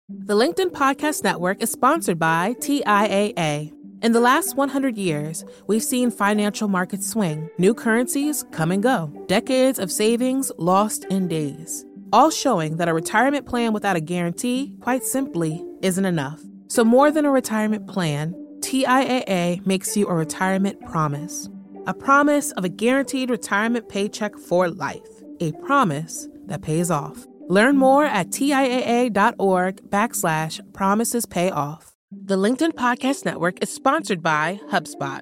The 0.09 0.35
LinkedIn 0.35 0.71
Podcast 0.71 1.23
Network 1.23 1.61
is 1.61 1.71
sponsored 1.71 2.19
by 2.19 2.55
TIAA. 2.59 3.71
In 4.03 4.11
the 4.11 4.19
last 4.19 4.57
100 4.57 4.97
years, 4.97 5.45
we've 5.67 5.83
seen 5.83 6.11
financial 6.11 6.67
markets 6.67 7.07
swing, 7.07 7.49
new 7.57 7.73
currencies 7.73 8.45
come 8.51 8.71
and 8.71 8.83
go, 8.83 9.11
decades 9.27 9.79
of 9.79 9.91
savings 9.91 10.51
lost 10.57 11.05
in 11.05 11.27
days, 11.27 11.85
all 12.11 12.29
showing 12.29 12.77
that 12.77 12.87
a 12.87 12.93
retirement 12.93 13.45
plan 13.45 13.73
without 13.73 13.95
a 13.95 14.01
guarantee, 14.01 14.73
quite 14.81 15.03
simply, 15.03 15.63
isn't 15.81 16.05
enough. 16.05 16.41
So, 16.67 16.83
more 16.83 17.11
than 17.11 17.25
a 17.25 17.31
retirement 17.31 17.87
plan, 17.87 18.33
TIAA 18.59 19.65
makes 19.65 19.95
you 19.95 20.07
a 20.07 20.13
retirement 20.13 20.79
promise 20.85 21.49
a 21.87 21.93
promise 21.93 22.51
of 22.51 22.65
a 22.65 22.69
guaranteed 22.69 23.29
retirement 23.29 23.87
paycheck 23.87 24.37
for 24.37 24.67
life, 24.67 25.23
a 25.39 25.53
promise 25.53 26.27
that 26.45 26.61
pays 26.61 26.91
off. 26.91 27.25
Learn 27.47 27.77
more 27.77 28.03
at 28.03 28.29
TIAA.org 28.29 29.89
backslash 29.89 30.73
promises 30.73 31.25
pay 31.25 31.49
off. 31.49 31.93
The 32.11 32.35
LinkedIn 32.35 32.71
Podcast 32.71 33.23
Network 33.23 33.63
is 33.63 33.73
sponsored 33.73 34.21
by 34.21 34.59
HubSpot. 34.69 35.21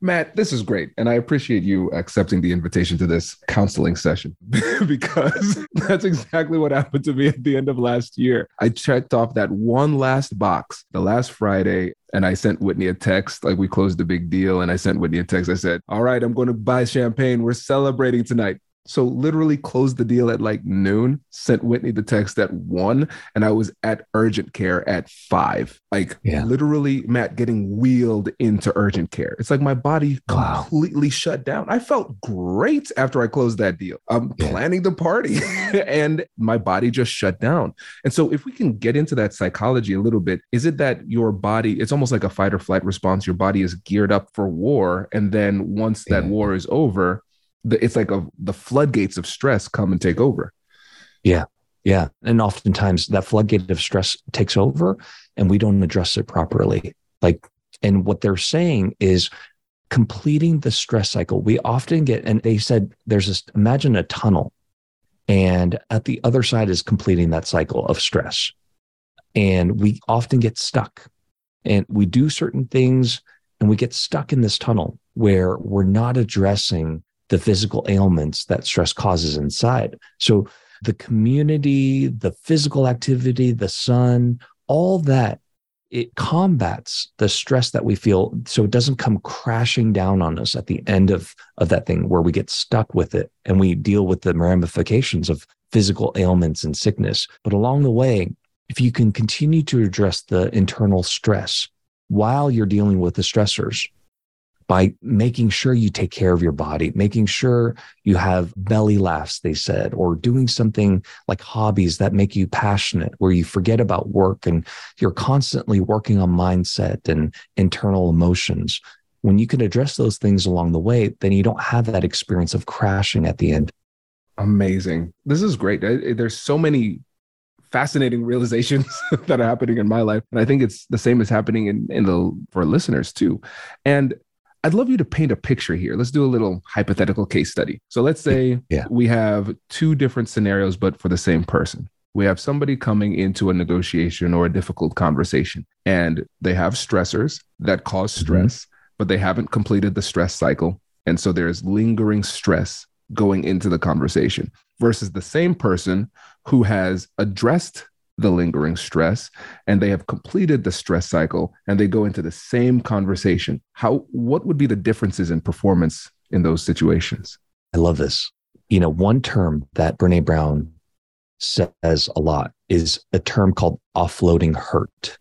Mat, 0.00 0.36
this 0.36 0.52
is 0.52 0.62
great. 0.62 0.90
And 0.96 1.08
I 1.08 1.14
appreciate 1.14 1.62
you 1.62 1.90
accepting 1.90 2.40
the 2.40 2.52
invitation 2.52 2.98
to 2.98 3.06
this 3.06 3.34
counseling 3.48 3.96
session 3.96 4.36
because 4.86 5.66
that's 5.74 6.04
exactly 6.04 6.58
what 6.58 6.72
happened 6.72 7.04
to 7.04 7.12
me 7.12 7.28
at 7.28 7.42
the 7.42 7.56
end 7.56 7.68
of 7.68 7.78
last 7.78 8.18
year. 8.18 8.48
I 8.60 8.68
checked 8.68 9.14
off 9.14 9.34
that 9.34 9.50
one 9.50 9.98
last 9.98 10.38
box 10.38 10.84
the 10.92 11.00
last 11.00 11.32
Friday 11.32 11.94
and 12.12 12.24
I 12.24 12.34
sent 12.34 12.60
Whitney 12.60 12.86
a 12.88 12.94
text. 12.94 13.44
Like 13.44 13.58
we 13.58 13.68
closed 13.68 13.98
the 13.98 14.04
big 14.04 14.30
deal 14.30 14.60
and 14.60 14.70
I 14.70 14.76
sent 14.76 15.00
Whitney 15.00 15.18
a 15.18 15.24
text. 15.24 15.50
I 15.50 15.54
said, 15.54 15.80
All 15.88 16.02
right, 16.02 16.22
I'm 16.22 16.32
going 16.32 16.48
to 16.48 16.54
buy 16.54 16.84
champagne. 16.84 17.42
We're 17.42 17.52
celebrating 17.52 18.24
tonight. 18.24 18.58
So 18.86 19.04
literally 19.04 19.56
closed 19.56 19.96
the 19.96 20.04
deal 20.04 20.30
at 20.30 20.40
like 20.40 20.64
noon, 20.64 21.20
sent 21.30 21.64
Whitney 21.64 21.90
the 21.90 22.02
text 22.02 22.38
at 22.38 22.52
one, 22.52 23.08
and 23.34 23.44
I 23.44 23.50
was 23.50 23.72
at 23.82 24.06
urgent 24.14 24.52
care 24.52 24.88
at 24.88 25.08
five. 25.08 25.80
Like 25.92 26.16
yeah. 26.22 26.44
literally, 26.44 27.02
Mat 27.02 27.36
getting 27.36 27.76
wheeled 27.76 28.30
into 28.38 28.72
urgent 28.76 29.10
care. 29.10 29.36
It's 29.38 29.50
like 29.50 29.60
my 29.60 29.74
body 29.74 30.20
wow. 30.28 30.62
completely 30.68 31.10
shut 31.10 31.44
down. 31.44 31.66
I 31.68 31.78
felt 31.78 32.20
great 32.20 32.90
after 32.96 33.22
I 33.22 33.26
closed 33.26 33.58
that 33.58 33.78
deal. 33.78 33.98
I'm 34.08 34.34
yeah. 34.38 34.50
planning 34.50 34.82
the 34.82 34.92
party 34.92 35.38
and 35.86 36.24
my 36.38 36.58
body 36.58 36.90
just 36.90 37.12
shut 37.12 37.40
down. 37.40 37.74
And 38.04 38.12
so 38.12 38.32
if 38.32 38.44
we 38.44 38.52
can 38.52 38.78
get 38.78 38.96
into 38.96 39.14
that 39.16 39.34
psychology 39.34 39.94
a 39.94 40.00
little 40.00 40.20
bit, 40.20 40.40
is 40.52 40.64
it 40.66 40.78
that 40.78 41.08
your 41.08 41.32
body, 41.32 41.80
it's 41.80 41.92
almost 41.92 42.12
like 42.12 42.24
a 42.24 42.30
fight 42.30 42.54
or 42.54 42.58
flight 42.58 42.84
response. 42.84 43.26
Your 43.26 43.34
body 43.34 43.62
is 43.62 43.74
geared 43.74 44.12
up 44.12 44.28
for 44.34 44.48
war. 44.48 45.08
And 45.12 45.32
then 45.32 45.74
once 45.74 46.04
that 46.06 46.24
yeah. 46.24 46.30
war 46.30 46.54
is 46.54 46.66
over, 46.70 47.22
the, 47.66 47.82
it's 47.84 47.96
like 47.96 48.10
a, 48.10 48.26
the 48.38 48.52
floodgates 48.52 49.16
of 49.16 49.26
stress 49.26 49.68
come 49.68 49.92
and 49.92 50.00
take 50.00 50.20
over. 50.20 50.52
Yeah. 51.22 51.44
Yeah. 51.84 52.08
And 52.24 52.40
oftentimes 52.40 53.08
that 53.08 53.24
floodgate 53.24 53.70
of 53.70 53.80
stress 53.80 54.16
takes 54.32 54.56
over 54.56 54.96
and 55.36 55.50
we 55.50 55.58
don't 55.58 55.82
address 55.82 56.16
it 56.16 56.26
properly. 56.26 56.94
Like, 57.22 57.46
and 57.82 58.04
what 58.04 58.20
they're 58.20 58.36
saying 58.36 58.96
is 59.00 59.30
completing 59.90 60.60
the 60.60 60.70
stress 60.70 61.10
cycle. 61.10 61.42
We 61.42 61.58
often 61.60 62.04
get, 62.04 62.24
and 62.24 62.42
they 62.42 62.58
said 62.58 62.92
there's 63.06 63.26
this 63.26 63.44
imagine 63.54 63.96
a 63.96 64.02
tunnel, 64.02 64.52
and 65.28 65.78
at 65.90 66.04
the 66.04 66.20
other 66.24 66.42
side 66.42 66.70
is 66.70 66.82
completing 66.82 67.30
that 67.30 67.46
cycle 67.46 67.86
of 67.86 68.00
stress. 68.00 68.52
And 69.34 69.80
we 69.80 70.00
often 70.08 70.40
get 70.40 70.58
stuck 70.58 71.08
and 71.64 71.84
we 71.88 72.06
do 72.06 72.30
certain 72.30 72.66
things 72.66 73.20
and 73.60 73.68
we 73.68 73.76
get 73.76 73.92
stuck 73.92 74.32
in 74.32 74.40
this 74.40 74.58
tunnel 74.58 74.98
where 75.14 75.56
we're 75.58 75.84
not 75.84 76.16
addressing 76.16 77.02
the 77.28 77.38
physical 77.38 77.84
ailments 77.88 78.44
that 78.46 78.64
stress 78.64 78.92
causes 78.92 79.36
inside. 79.36 79.98
So 80.18 80.46
the 80.82 80.94
community, 80.94 82.08
the 82.08 82.32
physical 82.32 82.86
activity, 82.86 83.52
the 83.52 83.68
sun, 83.68 84.40
all 84.68 84.98
that 85.00 85.40
it 85.90 86.14
combats 86.16 87.12
the 87.18 87.28
stress 87.28 87.70
that 87.70 87.84
we 87.84 87.94
feel 87.94 88.36
so 88.44 88.64
it 88.64 88.70
doesn't 88.70 88.96
come 88.96 89.18
crashing 89.18 89.92
down 89.92 90.20
on 90.20 90.38
us 90.38 90.56
at 90.56 90.66
the 90.66 90.82
end 90.86 91.10
of 91.10 91.34
of 91.58 91.68
that 91.68 91.86
thing 91.86 92.08
where 92.08 92.22
we 92.22 92.32
get 92.32 92.50
stuck 92.50 92.92
with 92.94 93.14
it 93.14 93.30
and 93.44 93.60
we 93.60 93.74
deal 93.74 94.06
with 94.06 94.22
the 94.22 94.34
ramifications 94.34 95.30
of 95.30 95.46
physical 95.70 96.12
ailments 96.16 96.64
and 96.64 96.76
sickness 96.76 97.28
but 97.44 97.52
along 97.52 97.82
the 97.82 97.90
way 97.90 98.28
if 98.68 98.80
you 98.80 98.90
can 98.90 99.12
continue 99.12 99.62
to 99.62 99.82
address 99.82 100.22
the 100.22 100.52
internal 100.54 101.02
stress 101.02 101.68
while 102.08 102.50
you're 102.50 102.66
dealing 102.66 102.98
with 102.98 103.14
the 103.14 103.22
stressors 103.22 103.88
by 104.68 104.92
making 105.02 105.48
sure 105.48 105.74
you 105.74 105.90
take 105.90 106.10
care 106.10 106.32
of 106.32 106.42
your 106.42 106.52
body, 106.52 106.92
making 106.94 107.26
sure 107.26 107.76
you 108.04 108.16
have 108.16 108.52
belly 108.56 108.98
laughs, 108.98 109.40
they 109.40 109.54
said, 109.54 109.94
or 109.94 110.14
doing 110.16 110.48
something 110.48 111.04
like 111.28 111.40
hobbies 111.40 111.98
that 111.98 112.12
make 112.12 112.34
you 112.34 112.46
passionate, 112.46 113.14
where 113.18 113.32
you 113.32 113.44
forget 113.44 113.80
about 113.80 114.08
work 114.08 114.46
and 114.46 114.66
you're 114.98 115.10
constantly 115.10 115.80
working 115.80 116.20
on 116.20 116.30
mindset 116.30 117.08
and 117.08 117.34
internal 117.56 118.10
emotions. 118.10 118.80
When 119.22 119.38
you 119.38 119.46
can 119.46 119.60
address 119.60 119.96
those 119.96 120.18
things 120.18 120.46
along 120.46 120.72
the 120.72 120.78
way, 120.78 121.14
then 121.20 121.32
you 121.32 121.42
don't 121.42 121.62
have 121.62 121.86
that 121.86 122.04
experience 122.04 122.54
of 122.54 122.66
crashing 122.66 123.26
at 123.26 123.38
the 123.38 123.52
end. 123.52 123.70
Amazing. 124.38 125.12
This 125.24 125.42
is 125.42 125.56
great. 125.56 125.80
There's 125.80 126.36
so 126.36 126.58
many 126.58 127.00
fascinating 127.72 128.24
realizations 128.24 128.86
that 129.26 129.40
are 129.40 129.44
happening 129.44 129.78
in 129.78 129.88
my 129.88 130.02
life. 130.02 130.22
And 130.30 130.40
I 130.40 130.44
think 130.44 130.62
it's 130.62 130.86
the 130.86 130.98
same 130.98 131.20
as 131.20 131.28
happening 131.28 131.66
in, 131.66 131.86
in 131.90 132.04
the 132.04 132.30
for 132.50 132.64
listeners 132.64 133.12
too. 133.12 133.40
And 133.84 134.14
I'd 134.66 134.74
love 134.74 134.90
you 134.90 134.96
to 134.96 135.04
paint 135.04 135.30
a 135.30 135.36
picture 135.36 135.76
here. 135.76 135.94
Let's 135.94 136.10
do 136.10 136.24
a 136.24 136.26
little 136.26 136.60
hypothetical 136.66 137.24
case 137.24 137.52
study. 137.52 137.78
So 137.88 138.02
let's 138.02 138.20
say 138.20 138.58
yeah. 138.68 138.86
we 138.90 139.06
have 139.06 139.54
two 139.68 139.94
different 139.94 140.28
scenarios, 140.28 140.76
but 140.76 140.98
for 140.98 141.08
the 141.08 141.16
same 141.16 141.44
person. 141.44 141.88
We 142.14 142.24
have 142.24 142.40
somebody 142.40 142.76
coming 142.76 143.14
into 143.14 143.48
a 143.48 143.54
negotiation 143.54 144.34
or 144.34 144.46
a 144.46 144.52
difficult 144.52 144.96
conversation, 144.96 145.64
and 145.84 146.26
they 146.40 146.52
have 146.54 146.74
stressors 146.74 147.40
that 147.60 147.84
cause 147.84 148.12
mm-hmm. 148.12 148.22
stress, 148.22 148.64
mm-hmm. 148.64 148.94
but 148.98 149.06
they 149.06 149.18
haven't 149.18 149.52
completed 149.52 149.94
the 149.94 150.02
stress 150.02 150.34
cycle. 150.34 150.80
And 151.06 151.20
so 151.20 151.30
there's 151.30 151.62
lingering 151.62 152.24
stress 152.24 152.88
going 153.14 153.44
into 153.44 153.68
the 153.68 153.78
conversation 153.78 154.50
versus 154.80 155.12
the 155.12 155.22
same 155.22 155.54
person 155.54 156.10
who 156.48 156.64
has 156.64 157.06
addressed 157.18 157.86
the 158.18 158.30
lingering 158.30 158.76
stress 158.76 159.30
and 159.66 159.80
they 159.80 159.90
have 159.90 160.06
completed 160.06 160.64
the 160.64 160.72
stress 160.72 161.08
cycle 161.08 161.52
and 161.66 161.78
they 161.78 161.86
go 161.86 162.04
into 162.04 162.22
the 162.22 162.32
same 162.32 162.80
conversation. 162.80 163.60
How 163.72 164.06
what 164.10 164.46
would 164.46 164.56
be 164.56 164.66
the 164.66 164.76
differences 164.76 165.30
in 165.30 165.40
performance 165.40 166.10
in 166.30 166.42
those 166.42 166.62
situations? 166.62 167.38
I 167.74 167.78
love 167.78 167.98
this. 167.98 168.30
You 168.68 168.80
know 168.80 168.88
one 168.88 169.20
term 169.20 169.68
that 169.74 169.98
brene 169.98 170.24
brown 170.24 170.72
says 171.38 172.08
a 172.16 172.20
lot 172.20 172.52
is 172.68 173.04
a 173.12 173.18
term 173.18 173.52
called 173.52 173.80
offloading 173.96 174.56
hurt. 174.56 175.18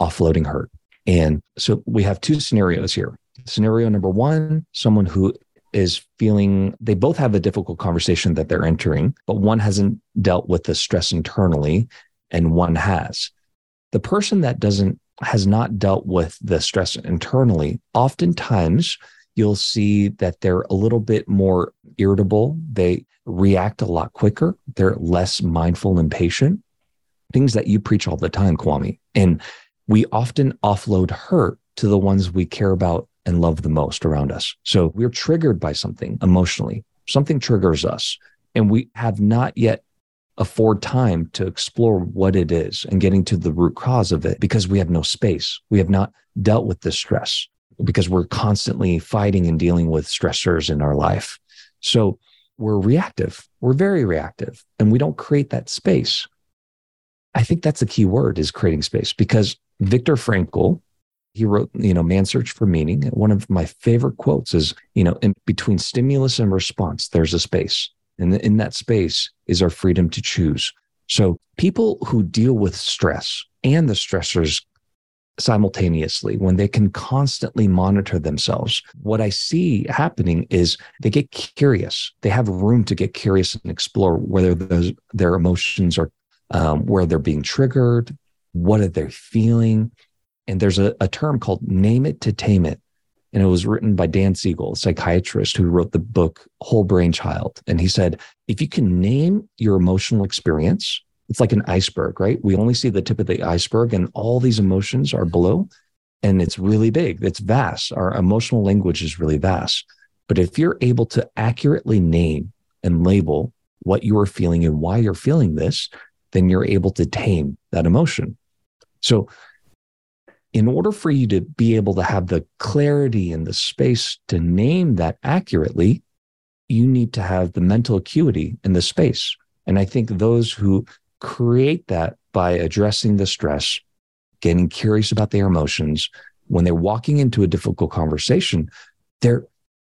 Offloading 0.00 0.46
hurt. 0.46 0.70
And 1.06 1.40
so 1.56 1.82
we 1.86 2.02
have 2.02 2.20
two 2.20 2.40
scenarios 2.40 2.92
here. 2.92 3.16
Scenario 3.46 3.88
number 3.88 4.10
one 4.10 4.66
someone 4.72 5.06
who 5.06 5.34
is 5.72 6.02
feeling 6.18 6.74
they 6.80 6.94
both 6.94 7.16
have 7.16 7.34
a 7.34 7.40
difficult 7.40 7.78
conversation 7.78 8.34
that 8.34 8.48
they're 8.48 8.64
entering, 8.64 9.14
but 9.26 9.34
one 9.34 9.58
hasn't 9.58 9.98
dealt 10.20 10.48
with 10.48 10.64
the 10.64 10.74
stress 10.74 11.12
internally 11.12 11.88
and 12.30 12.52
one 12.52 12.74
has. 12.74 13.30
The 13.92 14.00
person 14.00 14.40
that 14.42 14.60
doesn't 14.60 15.00
has 15.22 15.46
not 15.46 15.78
dealt 15.78 16.06
with 16.06 16.38
the 16.40 16.60
stress 16.60 16.96
internally, 16.96 17.80
oftentimes 17.92 18.96
you'll 19.36 19.56
see 19.56 20.08
that 20.08 20.40
they're 20.40 20.62
a 20.62 20.74
little 20.74 21.00
bit 21.00 21.28
more 21.28 21.72
irritable. 21.98 22.58
They 22.72 23.04
react 23.26 23.82
a 23.82 23.86
lot 23.86 24.12
quicker. 24.12 24.56
They're 24.76 24.96
less 24.96 25.42
mindful 25.42 25.98
and 25.98 26.10
patient. 26.10 26.60
Things 27.32 27.52
that 27.52 27.66
you 27.66 27.80
preach 27.80 28.08
all 28.08 28.16
the 28.16 28.28
time, 28.28 28.56
Kwame. 28.56 28.98
And 29.14 29.40
we 29.86 30.04
often 30.12 30.52
offload 30.64 31.10
hurt 31.10 31.58
to 31.76 31.86
the 31.86 31.98
ones 31.98 32.30
we 32.30 32.44
care 32.44 32.70
about 32.70 33.08
and 33.30 33.40
love 33.40 33.62
the 33.62 33.70
most 33.70 34.04
around 34.04 34.30
us. 34.32 34.54
So 34.64 34.92
we're 34.94 35.08
triggered 35.08 35.58
by 35.58 35.72
something 35.72 36.18
emotionally. 36.20 36.84
Something 37.08 37.40
triggers 37.40 37.84
us, 37.84 38.18
and 38.54 38.70
we 38.70 38.90
have 38.94 39.20
not 39.20 39.56
yet 39.56 39.82
afford 40.36 40.82
time 40.82 41.28
to 41.32 41.46
explore 41.46 42.00
what 42.00 42.34
it 42.34 42.50
is 42.50 42.84
and 42.90 43.00
getting 43.00 43.24
to 43.24 43.36
the 43.36 43.52
root 43.52 43.76
cause 43.76 44.10
of 44.10 44.24
it 44.24 44.40
because 44.40 44.66
we 44.66 44.78
have 44.78 44.90
no 44.90 45.02
space. 45.02 45.60
We 45.70 45.78
have 45.78 45.90
not 45.90 46.12
dealt 46.40 46.66
with 46.66 46.80
the 46.80 46.92
stress 46.92 47.46
because 47.84 48.08
we're 48.08 48.26
constantly 48.26 48.98
fighting 48.98 49.46
and 49.46 49.58
dealing 49.58 49.90
with 49.90 50.06
stressors 50.06 50.70
in 50.70 50.82
our 50.82 50.94
life. 50.94 51.38
So 51.80 52.18
we're 52.58 52.78
reactive. 52.78 53.46
We're 53.60 53.74
very 53.74 54.04
reactive 54.04 54.64
and 54.78 54.90
we 54.90 54.98
don't 54.98 55.16
create 55.16 55.50
that 55.50 55.68
space. 55.68 56.26
I 57.34 57.42
think 57.42 57.62
that's 57.62 57.80
the 57.80 57.86
key 57.86 58.06
word 58.06 58.38
is 58.38 58.50
creating 58.50 58.82
space 58.82 59.12
because 59.12 59.56
Viktor 59.80 60.16
Frankl, 60.16 60.80
he 61.32 61.44
wrote, 61.44 61.70
you 61.74 61.94
know, 61.94 62.02
Man 62.02 62.24
Search 62.24 62.50
for 62.50 62.66
Meaning. 62.66 63.02
One 63.12 63.30
of 63.30 63.48
my 63.48 63.64
favorite 63.64 64.16
quotes 64.16 64.54
is, 64.54 64.74
you 64.94 65.04
know, 65.04 65.16
in 65.22 65.34
between 65.46 65.78
stimulus 65.78 66.38
and 66.38 66.52
response, 66.52 67.08
there's 67.08 67.34
a 67.34 67.38
space. 67.38 67.90
And 68.18 68.34
in 68.34 68.56
that 68.58 68.74
space 68.74 69.30
is 69.46 69.62
our 69.62 69.70
freedom 69.70 70.10
to 70.10 70.20
choose. 70.20 70.72
So 71.08 71.38
people 71.56 71.98
who 72.06 72.22
deal 72.22 72.54
with 72.54 72.76
stress 72.76 73.44
and 73.64 73.88
the 73.88 73.94
stressors 73.94 74.62
simultaneously, 75.38 76.36
when 76.36 76.56
they 76.56 76.68
can 76.68 76.90
constantly 76.90 77.66
monitor 77.66 78.18
themselves, 78.18 78.82
what 79.02 79.20
I 79.20 79.30
see 79.30 79.86
happening 79.88 80.46
is 80.50 80.76
they 81.00 81.10
get 81.10 81.30
curious. 81.30 82.12
They 82.20 82.28
have 82.28 82.48
room 82.48 82.84
to 82.84 82.94
get 82.94 83.14
curious 83.14 83.54
and 83.54 83.70
explore 83.70 84.16
whether 84.16 84.54
those, 84.54 84.92
their 85.14 85.34
emotions 85.34 85.98
are, 85.98 86.10
um, 86.50 86.84
where 86.86 87.06
they're 87.06 87.18
being 87.18 87.42
triggered, 87.42 88.16
what 88.52 88.80
are 88.80 88.88
they 88.88 89.08
feeling, 89.08 89.92
and 90.50 90.58
there's 90.58 90.80
a, 90.80 90.94
a 91.00 91.06
term 91.06 91.38
called 91.38 91.62
name 91.62 92.04
it 92.04 92.20
to 92.22 92.32
tame 92.32 92.66
it. 92.66 92.80
And 93.32 93.40
it 93.40 93.46
was 93.46 93.66
written 93.66 93.94
by 93.94 94.08
Dan 94.08 94.34
Siegel, 94.34 94.72
a 94.72 94.76
psychiatrist 94.76 95.56
who 95.56 95.64
wrote 95.64 95.92
the 95.92 96.00
book 96.00 96.44
Whole 96.60 96.82
Brain 96.82 97.12
Child. 97.12 97.60
And 97.68 97.80
he 97.80 97.86
said, 97.86 98.20
if 98.48 98.60
you 98.60 98.68
can 98.68 99.00
name 99.00 99.48
your 99.58 99.76
emotional 99.76 100.24
experience, 100.24 101.00
it's 101.28 101.38
like 101.38 101.52
an 101.52 101.62
iceberg, 101.68 102.18
right? 102.18 102.42
We 102.42 102.56
only 102.56 102.74
see 102.74 102.88
the 102.88 103.00
tip 103.00 103.20
of 103.20 103.26
the 103.28 103.44
iceberg 103.44 103.94
and 103.94 104.10
all 104.14 104.40
these 104.40 104.58
emotions 104.58 105.14
are 105.14 105.24
below. 105.24 105.68
And 106.24 106.42
it's 106.42 106.58
really 106.58 106.90
big, 106.90 107.22
it's 107.22 107.38
vast. 107.38 107.92
Our 107.92 108.12
emotional 108.14 108.64
language 108.64 109.02
is 109.02 109.20
really 109.20 109.38
vast. 109.38 109.84
But 110.26 110.38
if 110.38 110.58
you're 110.58 110.78
able 110.80 111.06
to 111.06 111.30
accurately 111.36 112.00
name 112.00 112.52
and 112.82 113.06
label 113.06 113.52
what 113.82 114.02
you 114.02 114.18
are 114.18 114.26
feeling 114.26 114.64
and 114.64 114.80
why 114.80 114.98
you're 114.98 115.14
feeling 115.14 115.54
this, 115.54 115.88
then 116.32 116.48
you're 116.48 116.66
able 116.66 116.90
to 116.90 117.06
tame 117.06 117.56
that 117.70 117.86
emotion. 117.86 118.36
So 119.00 119.28
in 120.52 120.66
order 120.66 120.92
for 120.92 121.10
you 121.10 121.26
to 121.28 121.40
be 121.40 121.76
able 121.76 121.94
to 121.94 122.02
have 122.02 122.26
the 122.26 122.44
clarity 122.58 123.32
and 123.32 123.46
the 123.46 123.52
space 123.52 124.18
to 124.28 124.40
name 124.40 124.96
that 124.96 125.18
accurately, 125.22 126.02
you 126.68 126.86
need 126.86 127.12
to 127.12 127.22
have 127.22 127.52
the 127.52 127.60
mental 127.60 127.96
acuity 127.96 128.56
in 128.64 128.72
the 128.72 128.82
space. 128.82 129.36
And 129.66 129.78
I 129.78 129.84
think 129.84 130.08
those 130.08 130.52
who 130.52 130.84
create 131.20 131.86
that 131.88 132.16
by 132.32 132.52
addressing 132.52 133.16
the 133.16 133.26
stress, 133.26 133.80
getting 134.40 134.68
curious 134.68 135.12
about 135.12 135.30
their 135.30 135.46
emotions, 135.46 136.08
when 136.48 136.64
they're 136.64 136.74
walking 136.74 137.18
into 137.18 137.42
a 137.42 137.48
difficult 137.48 137.90
conversation, 137.90 138.70
they're 139.20 139.46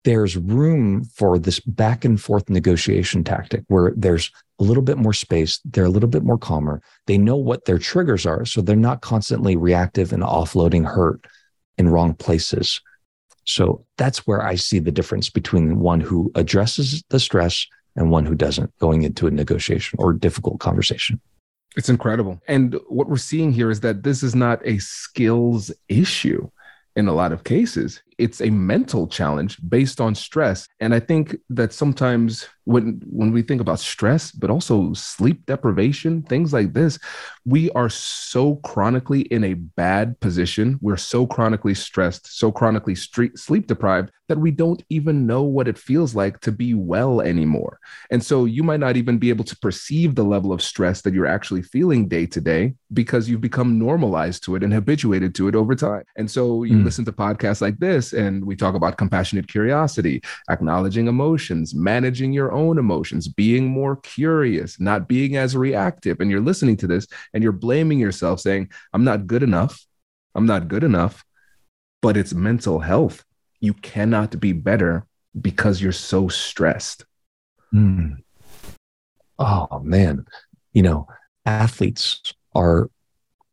there's 0.04 0.38
room 0.38 1.04
for 1.04 1.38
this 1.38 1.60
back 1.60 2.04
and 2.04 2.20
forth 2.22 2.50
negotiation 2.50 3.24
tactic 3.24 3.64
where 3.68 3.94
there's 3.96 4.32
a 4.60 4.64
little 4.64 4.84
bit 4.84 4.98
more 4.98 5.14
space. 5.14 5.60
They're 5.66 5.86
a 5.86 5.90
little 5.90 6.10
bit 6.10 6.24
more 6.24 6.38
calmer. 6.38 6.82
They 7.08 7.18
know 7.18 7.36
what 7.36 7.66
their 7.66 7.78
triggers 7.78 8.26
are. 8.26 8.46
So 8.46 8.62
they're 8.62 8.76
not 8.76 9.02
constantly 9.02 9.56
reactive 9.56 10.12
and 10.12 10.24
offloading 10.24 10.86
hurt 10.86 11.26
in 11.78 11.90
wrong 11.90 12.14
places. 12.14 12.82
So 13.46 13.86
that's 13.98 14.26
where 14.28 14.42
I 14.42 14.56
see 14.56 14.80
the 14.80 14.92
difference 14.92 15.30
between 15.30 15.80
one 15.80 16.00
who 16.00 16.32
addresses 16.36 17.04
the 17.10 17.20
stress 17.20 17.66
and 17.96 18.12
one 18.12 18.26
who 18.26 18.36
doesn't 18.36 18.78
going 18.80 19.04
into 19.04 19.28
a 19.28 19.32
negotiation 19.32 19.98
or 20.00 20.14
difficult 20.14 20.60
conversation. 20.60 21.20
It's 21.76 21.90
incredible. 21.90 22.42
And 22.48 22.78
what 22.88 23.10
we're 23.10 23.18
seeing 23.18 23.52
here 23.52 23.72
is 23.72 23.80
that 23.82 24.04
this 24.04 24.24
is 24.24 24.36
not 24.36 24.66
a 24.66 24.78
skills 24.80 25.72
issue 25.88 26.50
in 26.96 27.08
a 27.08 27.14
lot 27.14 27.32
of 27.32 27.44
cases 27.44 28.04
it's 28.22 28.42
a 28.42 28.50
mental 28.50 29.08
challenge 29.08 29.58
based 29.68 30.00
on 30.00 30.16
stress. 30.16 30.68
And 30.80 30.94
i 30.94 31.00
think 31.00 31.36
that 31.50 31.74
sometimes 31.74 32.48
when 32.72 33.02
when 33.06 33.32
we 33.32 33.42
think 33.42 33.62
about 33.62 33.80
stress 33.80 34.32
but 34.32 34.50
also 34.50 34.94
sleep 34.94 35.46
deprivation 35.46 36.22
things 36.24 36.54
like 36.54 36.74
this 36.74 37.00
we 37.46 37.72
are 37.72 37.90
so 37.90 38.58
chronically 38.58 39.22
in 39.22 39.44
a 39.44 39.56
bad 39.56 40.20
position. 40.20 40.78
We're 40.82 40.98
so 40.98 41.26
chronically 41.26 41.74
stressed 41.74 42.38
so 42.38 42.52
chronically 42.52 42.96
street, 42.96 43.38
sleep 43.38 43.68
deprived 43.68 44.12
that 44.28 44.38
we 44.38 44.52
don't 44.52 44.82
even 44.90 45.28
know 45.28 45.44
what 45.44 45.68
it 45.68 45.78
feels 45.78 46.16
like 46.16 46.40
to 46.40 46.52
be 46.52 46.74
well 46.74 47.20
anymore. 47.20 47.80
And 48.12 48.24
so 48.24 48.46
you 48.46 48.64
might 48.64 48.80
not 48.80 48.96
even 48.96 49.18
be 49.18 49.30
able 49.30 49.44
to 49.46 49.58
perceive 49.58 50.16
the 50.16 50.24
level 50.24 50.54
of 50.54 50.62
stress 50.62 51.02
that 51.02 51.14
you're 51.14 51.26
actually 51.26 51.64
feeling 51.64 52.08
day 52.08 52.26
to 52.28 52.40
day 52.40 52.76
because 52.94 53.28
you've 53.28 53.42
become 53.42 53.78
normalized 53.78 54.44
to 54.44 54.56
it 54.56 54.64
and 54.64 54.74
habituated 54.74 55.36
to 55.36 55.48
it 55.50 55.56
over 55.56 55.76
time. 55.76 56.04
And 56.16 56.30
so 56.32 56.64
you 56.64 56.78
mm. 56.78 56.86
listen 56.86 57.04
to 57.06 57.12
podcasts 57.12 57.62
like 57.62 57.80
this 57.80 58.14
and 58.14 58.46
we 58.46 58.56
talk 58.56 58.76
about 58.76 58.98
compassionate 58.98 59.48
curiosity, 59.48 60.22
acknowledging 60.50 61.08
emotions, 61.08 61.74
managing 61.74 62.32
your 62.32 62.54
own 62.54 62.61
emotions, 62.78 63.28
being 63.28 63.68
more 63.68 63.96
curious, 63.98 64.80
not 64.80 65.08
being 65.08 65.36
as 65.36 65.56
reactive. 65.56 66.20
And 66.20 66.30
you're 66.30 66.40
listening 66.40 66.78
to 66.78 66.88
this 66.88 67.08
and 67.34 67.44
you're 67.44 67.52
blaming 67.52 68.00
yourself, 68.00 68.40
saying, 68.40 68.70
I'm 68.94 69.04
not 69.04 69.28
good 69.28 69.44
enough. 69.44 69.86
I'm 70.36 70.46
not 70.46 70.68
good 70.68 70.84
enough. 70.84 71.24
But 72.02 72.18
it's 72.18 72.34
mental 72.34 72.80
health. 72.80 73.24
You 73.60 73.74
cannot 73.74 74.40
be 74.40 74.54
better 74.54 75.06
because 75.40 75.82
you're 75.82 75.92
so 75.92 76.28
stressed. 76.28 77.06
Mm. 77.74 78.18
Oh, 79.40 79.80
man. 79.84 80.26
You 80.74 80.84
know, 80.84 81.08
athletes 81.46 82.22
are 82.56 82.90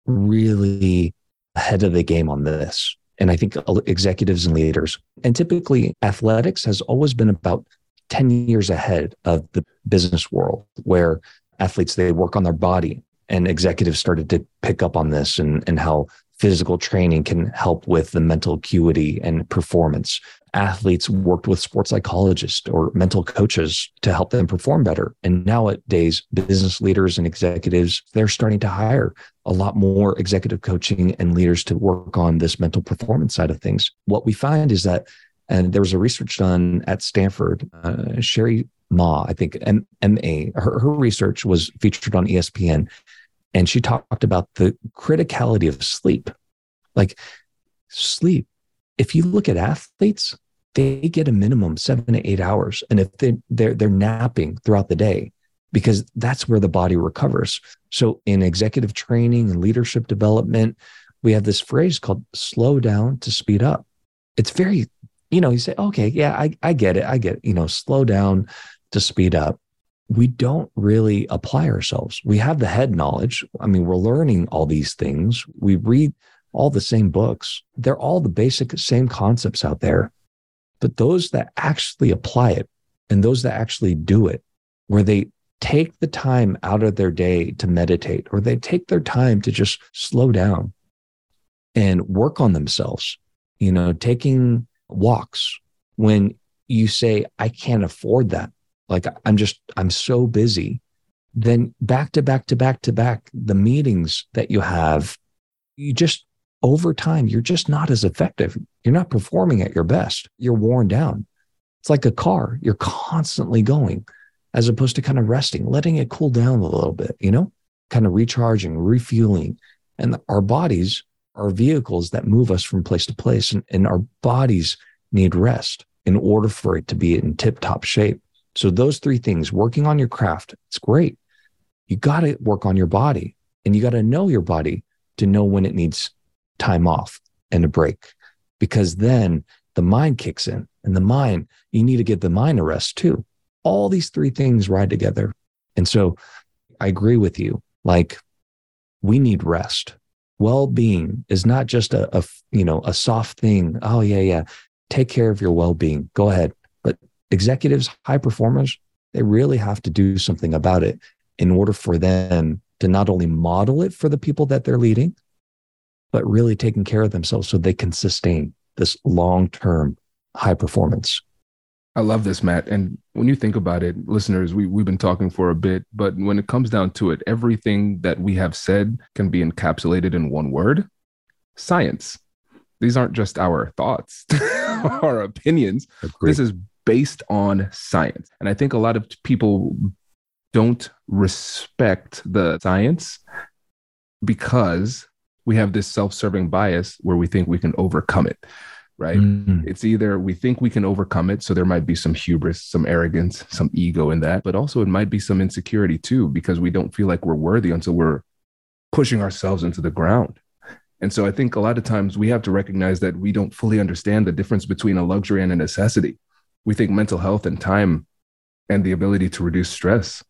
really 0.07 1.15
ahead 1.55 1.83
of 1.83 1.93
the 1.93 2.03
game 2.03 2.29
on 2.29 2.45
this. 2.45 2.97
And 3.21 3.31
I 3.31 3.37
think 3.37 3.57
executives 3.87 4.47
and 4.47 4.55
leaders, 4.55 4.97
and 5.25 5.35
typically 5.35 5.95
athletics 6.03 6.65
has 6.65 6.81
always 6.83 7.15
been 7.15 7.29
about 7.29 7.67
10 8.09 8.31
years 8.31 8.71
ahead 8.71 9.15
of 9.25 9.47
the 9.53 9.65
business 9.89 10.31
world 10.33 10.65
where 10.85 11.21
athletes, 11.59 11.95
they 11.95 12.13
work 12.13 12.37
on 12.37 12.43
their 12.43 12.53
body 12.53 13.03
and 13.29 13.47
executives 13.47 13.99
started 13.99 14.31
to 14.31 14.47
pick 14.63 14.83
up 14.83 14.97
on 14.97 15.11
this 15.11 15.39
and, 15.39 15.63
and 15.67 15.79
how 15.79 16.07
physical 16.39 16.79
training 16.79 17.25
can 17.25 17.47
help 17.49 17.87
with 17.89 18.13
the 18.13 18.21
mental 18.21 18.55
acuity 18.55 19.21
and 19.23 19.49
performance. 19.51 20.21
Athletes 20.55 21.11
worked 21.11 21.49
with 21.49 21.59
sports 21.59 21.91
psychologists 21.91 22.69
or 22.69 22.91
mental 22.95 23.25
coaches 23.25 23.91
to 24.03 24.15
help 24.15 24.31
them 24.31 24.47
perform 24.47 24.85
better. 24.85 25.15
And 25.23 25.45
nowadays, 25.45 26.23
business 26.33 26.81
leaders 26.81 27.19
and 27.19 27.27
executives, 27.27 28.03
they're 28.15 28.29
starting 28.29 28.61
to 28.61 28.69
hire 28.69 29.15
a 29.45 29.53
lot 29.53 29.77
more 29.77 30.19
executive 30.19 30.61
coaching 30.61 31.15
and 31.17 31.35
leaders 31.35 31.65
to 31.65 31.77
work 31.77 32.17
on 32.17 32.39
this 32.39 32.61
mental 32.61 32.83
performance 32.83 33.35
side 33.35 33.51
of 33.51 33.61
things. 33.61 33.91
What 34.07 34.25
we 34.25 34.33
find 34.33 34.71
is 34.73 34.85
that, 34.85 35.09
and 35.49 35.73
there 35.73 35.83
was 35.83 35.93
a 35.93 35.99
research 35.99 36.37
done 36.37 36.85
at 36.87 37.03
Stanford, 37.03 37.69
uh, 37.83 38.21
Cheri 38.21 38.69
Mah, 38.91 39.25
I 39.29 39.33
think 39.33 39.59
M- 39.63 39.87
MA, 40.03 40.51
her, 40.55 40.79
her 40.79 40.91
research 40.91 41.45
was 41.45 41.71
featured 41.81 42.15
on 42.15 42.27
ESPN 42.27 42.89
and 43.55 43.69
she 43.69 43.81
talked 43.81 44.25
about 44.25 44.49
the 44.55 44.77
criticality 44.97 45.69
of 45.69 45.83
sleep. 45.83 46.31
Like 46.95 47.19
sleep, 47.89 48.47
if 48.99 49.15
you 49.15 49.23
look 49.23 49.49
at 49.49 49.57
athletes, 49.57 50.37
they 50.75 51.09
get 51.09 51.29
a 51.29 51.33
minimum 51.33 51.77
seven 51.77 52.15
to 52.15 52.27
eight 52.27 52.41
hours. 52.41 52.85
And 52.91 53.01
if 53.01 53.17
they, 53.19 53.39
they're, 53.51 53.75
they're 53.75 53.89
napping 53.89 54.59
throughout 54.59 54.89
the 54.89 54.97
day, 54.97 55.33
because 55.73 56.05
that's 56.17 56.49
where 56.49 56.61
the 56.61 56.69
body 56.69 56.97
recovers. 56.97 57.61
So 57.91 58.21
in 58.27 58.43
executive 58.43 58.95
training 58.95 59.51
and 59.51 59.61
leadership 59.61 60.07
development, 60.07 60.79
we 61.23 61.33
have 61.33 61.45
this 61.45 61.61
phrase 61.61 61.99
called 61.99 62.25
slow 62.35 62.81
down 62.81 63.19
to 63.19 63.31
speed 63.31 63.63
up. 63.63 63.87
It's 64.37 64.51
very, 64.51 64.87
you 65.31 65.41
know, 65.41 65.51
you 65.51 65.59
say, 65.59 65.75
okay, 65.79 66.09
yeah, 66.09 66.33
I, 66.35 66.57
I 66.63 66.73
get 66.73 66.97
it. 66.97 67.05
I 67.05 67.19
get, 67.19 67.37
it. 67.37 67.45
you 67.45 67.55
know, 67.55 67.67
slow 67.67 68.05
down 68.05 68.49
to 68.93 69.01
speed 69.01 69.35
up 69.35 69.61
we 70.09 70.27
don't 70.27 70.71
really 70.75 71.27
apply 71.29 71.69
ourselves. 71.69 72.21
We 72.25 72.39
have 72.39 72.59
the 72.59 72.67
head 72.67 72.97
knowledge. 72.97 73.45
I 73.61 73.67
mean, 73.67 73.85
we're 73.85 73.97
learning 73.97 74.49
all 74.49 74.65
these 74.65 74.95
things. 74.95 75.45
We 75.59 75.77
read 75.77 76.15
all 76.53 76.71
the 76.71 76.81
same 76.81 77.11
books. 77.11 77.63
They're 77.77 77.99
all 77.99 78.21
the 78.21 78.31
basic 78.31 78.79
same 78.79 79.07
concepts 79.07 79.65
out 79.65 79.81
there. 79.81 80.11
But 80.81 80.97
those 80.97 81.31
that 81.31 81.53
actually 81.57 82.11
apply 82.11 82.53
it 82.53 82.69
and 83.11 83.23
those 83.23 83.43
that 83.43 83.53
actually 83.53 83.95
do 83.95 84.29
it, 84.29 84.43
where 84.87 85.03
they 85.03 85.29
take 85.61 85.99
the 85.99 86.07
time 86.07 86.57
out 86.63 86.83
of 86.83 86.97
their 86.97 87.11
day 87.11 87.51
to 87.51 87.67
meditate 87.67 88.29
or 88.31 88.41
they 88.41 88.57
take 88.57 88.87
their 88.87 89.01
time 89.01 89.43
to 89.43 89.53
just 89.53 89.81
slow 89.93 90.33
down 90.33 90.73
and 91.75 92.09
work 92.09 92.41
on 92.41 92.55
themselves, 92.55 93.19
you 93.59 93.73
know, 93.73 93.93
taking 93.93 94.67
walks 94.89 95.59
when 95.97 96.35
you 96.67 96.87
say, 96.87 97.25
I 97.39 97.49
can't 97.49 97.85
afford 97.85 98.31
that 98.31 98.51
like 98.89 99.07
I'm 99.25 99.37
just, 99.37 99.61
I'm 99.77 99.91
so 99.91 100.27
busy. 100.27 100.81
Then 101.35 101.75
back 101.81 102.13
to 102.13 102.23
back 102.23 102.47
to 102.47 102.57
back 102.57 102.83
to 102.83 102.93
back, 102.93 103.31
the 103.35 103.55
meetings 103.55 104.27
that 104.33 104.51
you 104.51 104.61
have, 104.61 105.17
you 105.77 105.93
just 105.93 106.25
over 106.63 106.93
time, 106.93 107.29
you're 107.29 107.41
just 107.41 107.69
not 107.69 107.91
as 107.91 108.03
effective. 108.03 108.57
You're 108.83 108.95
not 108.95 109.11
performing 109.11 109.63
at 109.63 109.75
your 109.75 109.85
best. 109.85 110.29
You're 110.39 110.55
worn 110.55 110.89
down. 110.89 111.27
It's 111.81 111.91
like 111.91 112.07
a 112.07 112.11
car, 112.11 112.59
you're 112.61 112.75
constantly 112.75 113.63
going 113.63 114.07
as 114.55 114.69
opposed 114.69 114.97
to 114.97 115.03
kind 115.03 115.19
of 115.19 115.29
resting, 115.29 115.67
letting 115.67 115.97
it 115.97 116.09
cool 116.09 116.31
down 116.31 116.61
a 116.61 116.67
little 116.67 116.93
bit, 116.93 117.15
you 117.21 117.31
know, 117.31 117.53
kind 117.91 118.07
of 118.07 118.13
recharging, 118.13 118.77
refueling. 118.77 119.59
And 119.99 120.17
our 120.29 120.41
bodies 120.41 121.05
are 121.39 121.51
vehicles 121.51 122.11
that 122.11 122.27
move 122.27 122.51
us 122.51 122.63
from 122.63 122.85
place 122.85 123.07
to 123.07 123.15
place, 123.15 123.53
and, 123.53 123.65
and 123.71 123.87
our 123.87 123.99
bodies 124.23 124.77
need 125.13 125.35
rest 125.35 125.87
in 126.05 126.17
order 126.17 126.49
for 126.49 126.77
it 126.77 126.87
to 126.89 126.95
be 126.95 127.17
in 127.17 127.37
tip 127.37 127.61
top 127.61 127.85
shape. 127.85 128.21
So 128.55 128.71
those 128.71 128.99
three 128.99 129.19
things, 129.19 129.53
working 129.53 129.87
on 129.87 129.99
your 129.99 130.09
craft, 130.09 130.55
it's 130.69 130.79
great. 130.79 131.19
You 131.87 131.97
got 131.97 132.21
to 132.21 132.37
work 132.41 132.67
on 132.67 132.77
your 132.77 132.87
body 132.87 133.37
and 133.65 133.75
you 133.77 133.83
got 133.83 133.91
to 133.91 134.03
know 134.03 134.29
your 134.29 134.41
body 134.41 134.83
to 135.19 135.27
know 135.27 135.45
when 135.45 135.65
it 135.65 135.75
needs 135.75 136.11
time 136.59 136.87
off 136.87 137.21
and 137.51 137.65
a 137.65 137.69
break 137.69 138.13
because 138.59 138.97
then 138.97 139.45
the 139.75 139.83
mind 139.83 140.19
kicks 140.19 140.49
in 140.49 140.67
and 140.83 140.97
the 140.97 141.01
mind, 141.01 141.47
you 141.73 141.85
need 141.85 141.99
to 141.99 142.05
give 142.05 142.21
the 142.21 142.31
mind 142.31 142.59
a 142.59 142.63
rest 142.63 142.97
too. 142.97 143.25
All 143.63 143.89
these 143.89 144.11
three 144.11 144.31
things 144.31 144.69
ride 144.69 144.91
together. 144.91 145.35
And 145.77 145.87
so 145.87 146.17
I 146.81 146.89
agree 146.89 147.17
with 147.17 147.39
you. 147.39 147.63
Like 147.85 148.19
we 149.03 149.19
need 149.19 149.45
rest. 149.45 149.95
Well-being 150.39 151.25
is 151.29 151.45
not 151.45 151.67
just 151.67 151.95
a, 151.95 152.17
a 152.17 152.23
you 152.53 152.65
know, 152.65 152.81
a 152.85 152.95
soft 152.95 153.41
thing. 153.41 153.79
Oh 153.83 154.01
yeah, 154.01 154.21
yeah. 154.21 154.45
Take 154.91 155.09
care 155.09 155.31
of 155.31 155.41
your 155.41 155.53
well-being. 155.53 156.11
Go 156.15 156.31
ahead 156.31 156.53
But 156.83 156.99
executives, 157.31 157.91
high 158.05 158.19
performers, 158.19 158.79
they 159.13 159.23
really 159.23 159.57
have 159.57 159.83
to 159.83 159.91
do 159.91 160.19
something 160.19 160.55
about 160.55 160.83
it 160.83 160.99
in 161.39 161.51
order 161.51 161.73
for 161.73 161.99
them 161.99 162.61
to 162.81 162.89
not 162.89 163.09
only 163.09 163.27
model 163.27 163.83
it 163.83 163.93
for 163.93 164.09
the 164.09 164.19
people 164.19 164.47
that 164.47 164.65
they're 164.65 164.79
leading, 164.79 165.15
but 166.13 166.29
really 166.29 166.57
taking 166.57 166.85
care 166.85 167.03
of 167.03 167.11
themselves 167.11 167.49
so 167.49 167.59
they 167.59 167.75
can 167.75 167.93
sustain 167.93 168.55
this 168.77 168.97
long 169.05 169.49
term 169.51 169.97
high 170.37 170.55
performance. 170.55 171.21
I 171.99 172.01
love 172.01 172.23
this, 172.23 172.45
Mat. 172.45 172.69
And 172.69 172.97
when 173.15 173.27
you 173.27 173.35
think 173.35 173.57
about 173.57 173.83
it, 173.83 174.07
listeners, 174.07 174.55
we, 174.55 174.67
we've 174.69 174.87
been 174.87 174.99
talking 174.99 175.31
for 175.31 175.51
a 175.51 175.55
bit, 175.57 175.85
but 175.93 176.15
when 176.17 176.39
it 176.39 176.47
comes 176.47 176.71
down 176.71 176.93
to 176.93 177.11
it, 177.11 177.25
everything 177.27 178.01
that 178.03 178.21
we 178.21 178.37
have 178.37 178.55
said 178.55 179.01
can 179.17 179.31
be 179.31 179.43
encapsulated 179.43 180.15
in 180.15 180.31
one 180.31 180.53
word 180.53 180.89
science. 181.57 182.17
These 182.81 182.97
aren't 182.97 183.15
just 183.15 183.37
our 183.37 183.73
thoughts, 183.77 184.25
our 185.03 185.23
opinions. 185.23 185.89
Agreed. 186.01 186.31
This 186.31 186.39
is 186.39 186.53
based 186.87 187.25
on 187.29 187.69
science. 187.73 188.31
And 188.39 188.49
I 188.49 188.55
think 188.55 188.75
a 188.75 188.79
lot 188.79 188.95
of 188.95 189.09
people 189.25 189.77
don't 190.53 190.89
respect 191.09 192.23
the 192.25 192.61
science 192.63 193.19
because 194.25 195.09
we 195.45 195.57
have 195.57 195.73
this 195.73 195.89
self-serving 195.89 196.49
bias 196.49 196.97
where 197.01 197.17
we 197.17 197.27
think 197.27 197.49
we 197.49 197.59
can 197.59 197.75
overcome 197.77 198.29
it 198.29 198.39
right 198.99 199.19
mm-hmm. 199.19 199.61
it's 199.67 199.85
either 199.85 200.19
we 200.19 200.35
think 200.35 200.61
we 200.61 200.71
can 200.71 200.85
overcome 200.85 201.31
it 201.31 201.43
so 201.43 201.55
there 201.55 201.65
might 201.65 201.87
be 201.87 201.95
some 201.95 202.15
hubris 202.15 202.63
some 202.63 202.87
arrogance 202.87 203.45
some 203.51 203.71
ego 203.73 204.11
in 204.11 204.21
that 204.21 204.43
but 204.43 204.55
also 204.55 204.81
it 204.81 204.89
might 204.89 205.11
be 205.11 205.19
some 205.19 205.41
insecurity 205.41 205.99
too 205.99 206.29
because 206.29 206.61
we 206.61 206.71
don't 206.71 206.95
feel 206.95 207.07
like 207.07 207.25
we're 207.25 207.35
worthy 207.35 207.71
until 207.71 207.95
we're 207.95 208.23
pushing 208.93 209.23
ourselves 209.23 209.63
into 209.63 209.81
the 209.81 209.91
ground 209.91 210.41
and 211.01 211.13
so 211.13 211.27
i 211.27 211.31
think 211.31 211.57
a 211.57 211.61
lot 211.61 211.79
of 211.79 211.85
times 211.85 212.19
we 212.19 212.29
have 212.29 212.43
to 212.43 212.51
recognize 212.51 213.01
that 213.01 213.17
we 213.17 213.33
don't 213.33 213.55
fully 213.55 213.81
understand 213.81 214.27
the 214.27 214.33
difference 214.33 214.67
between 214.67 214.99
a 214.99 215.05
luxury 215.05 215.43
and 215.43 215.53
a 215.53 215.57
necessity 215.57 216.19
we 216.65 216.75
think 216.75 216.91
mental 216.91 217.19
health 217.19 217.47
and 217.47 217.61
time 217.61 218.07
and 218.69 218.85
the 218.85 218.93
ability 218.93 219.29
to 219.31 219.43
reduce 219.43 219.71
stress 219.71 220.23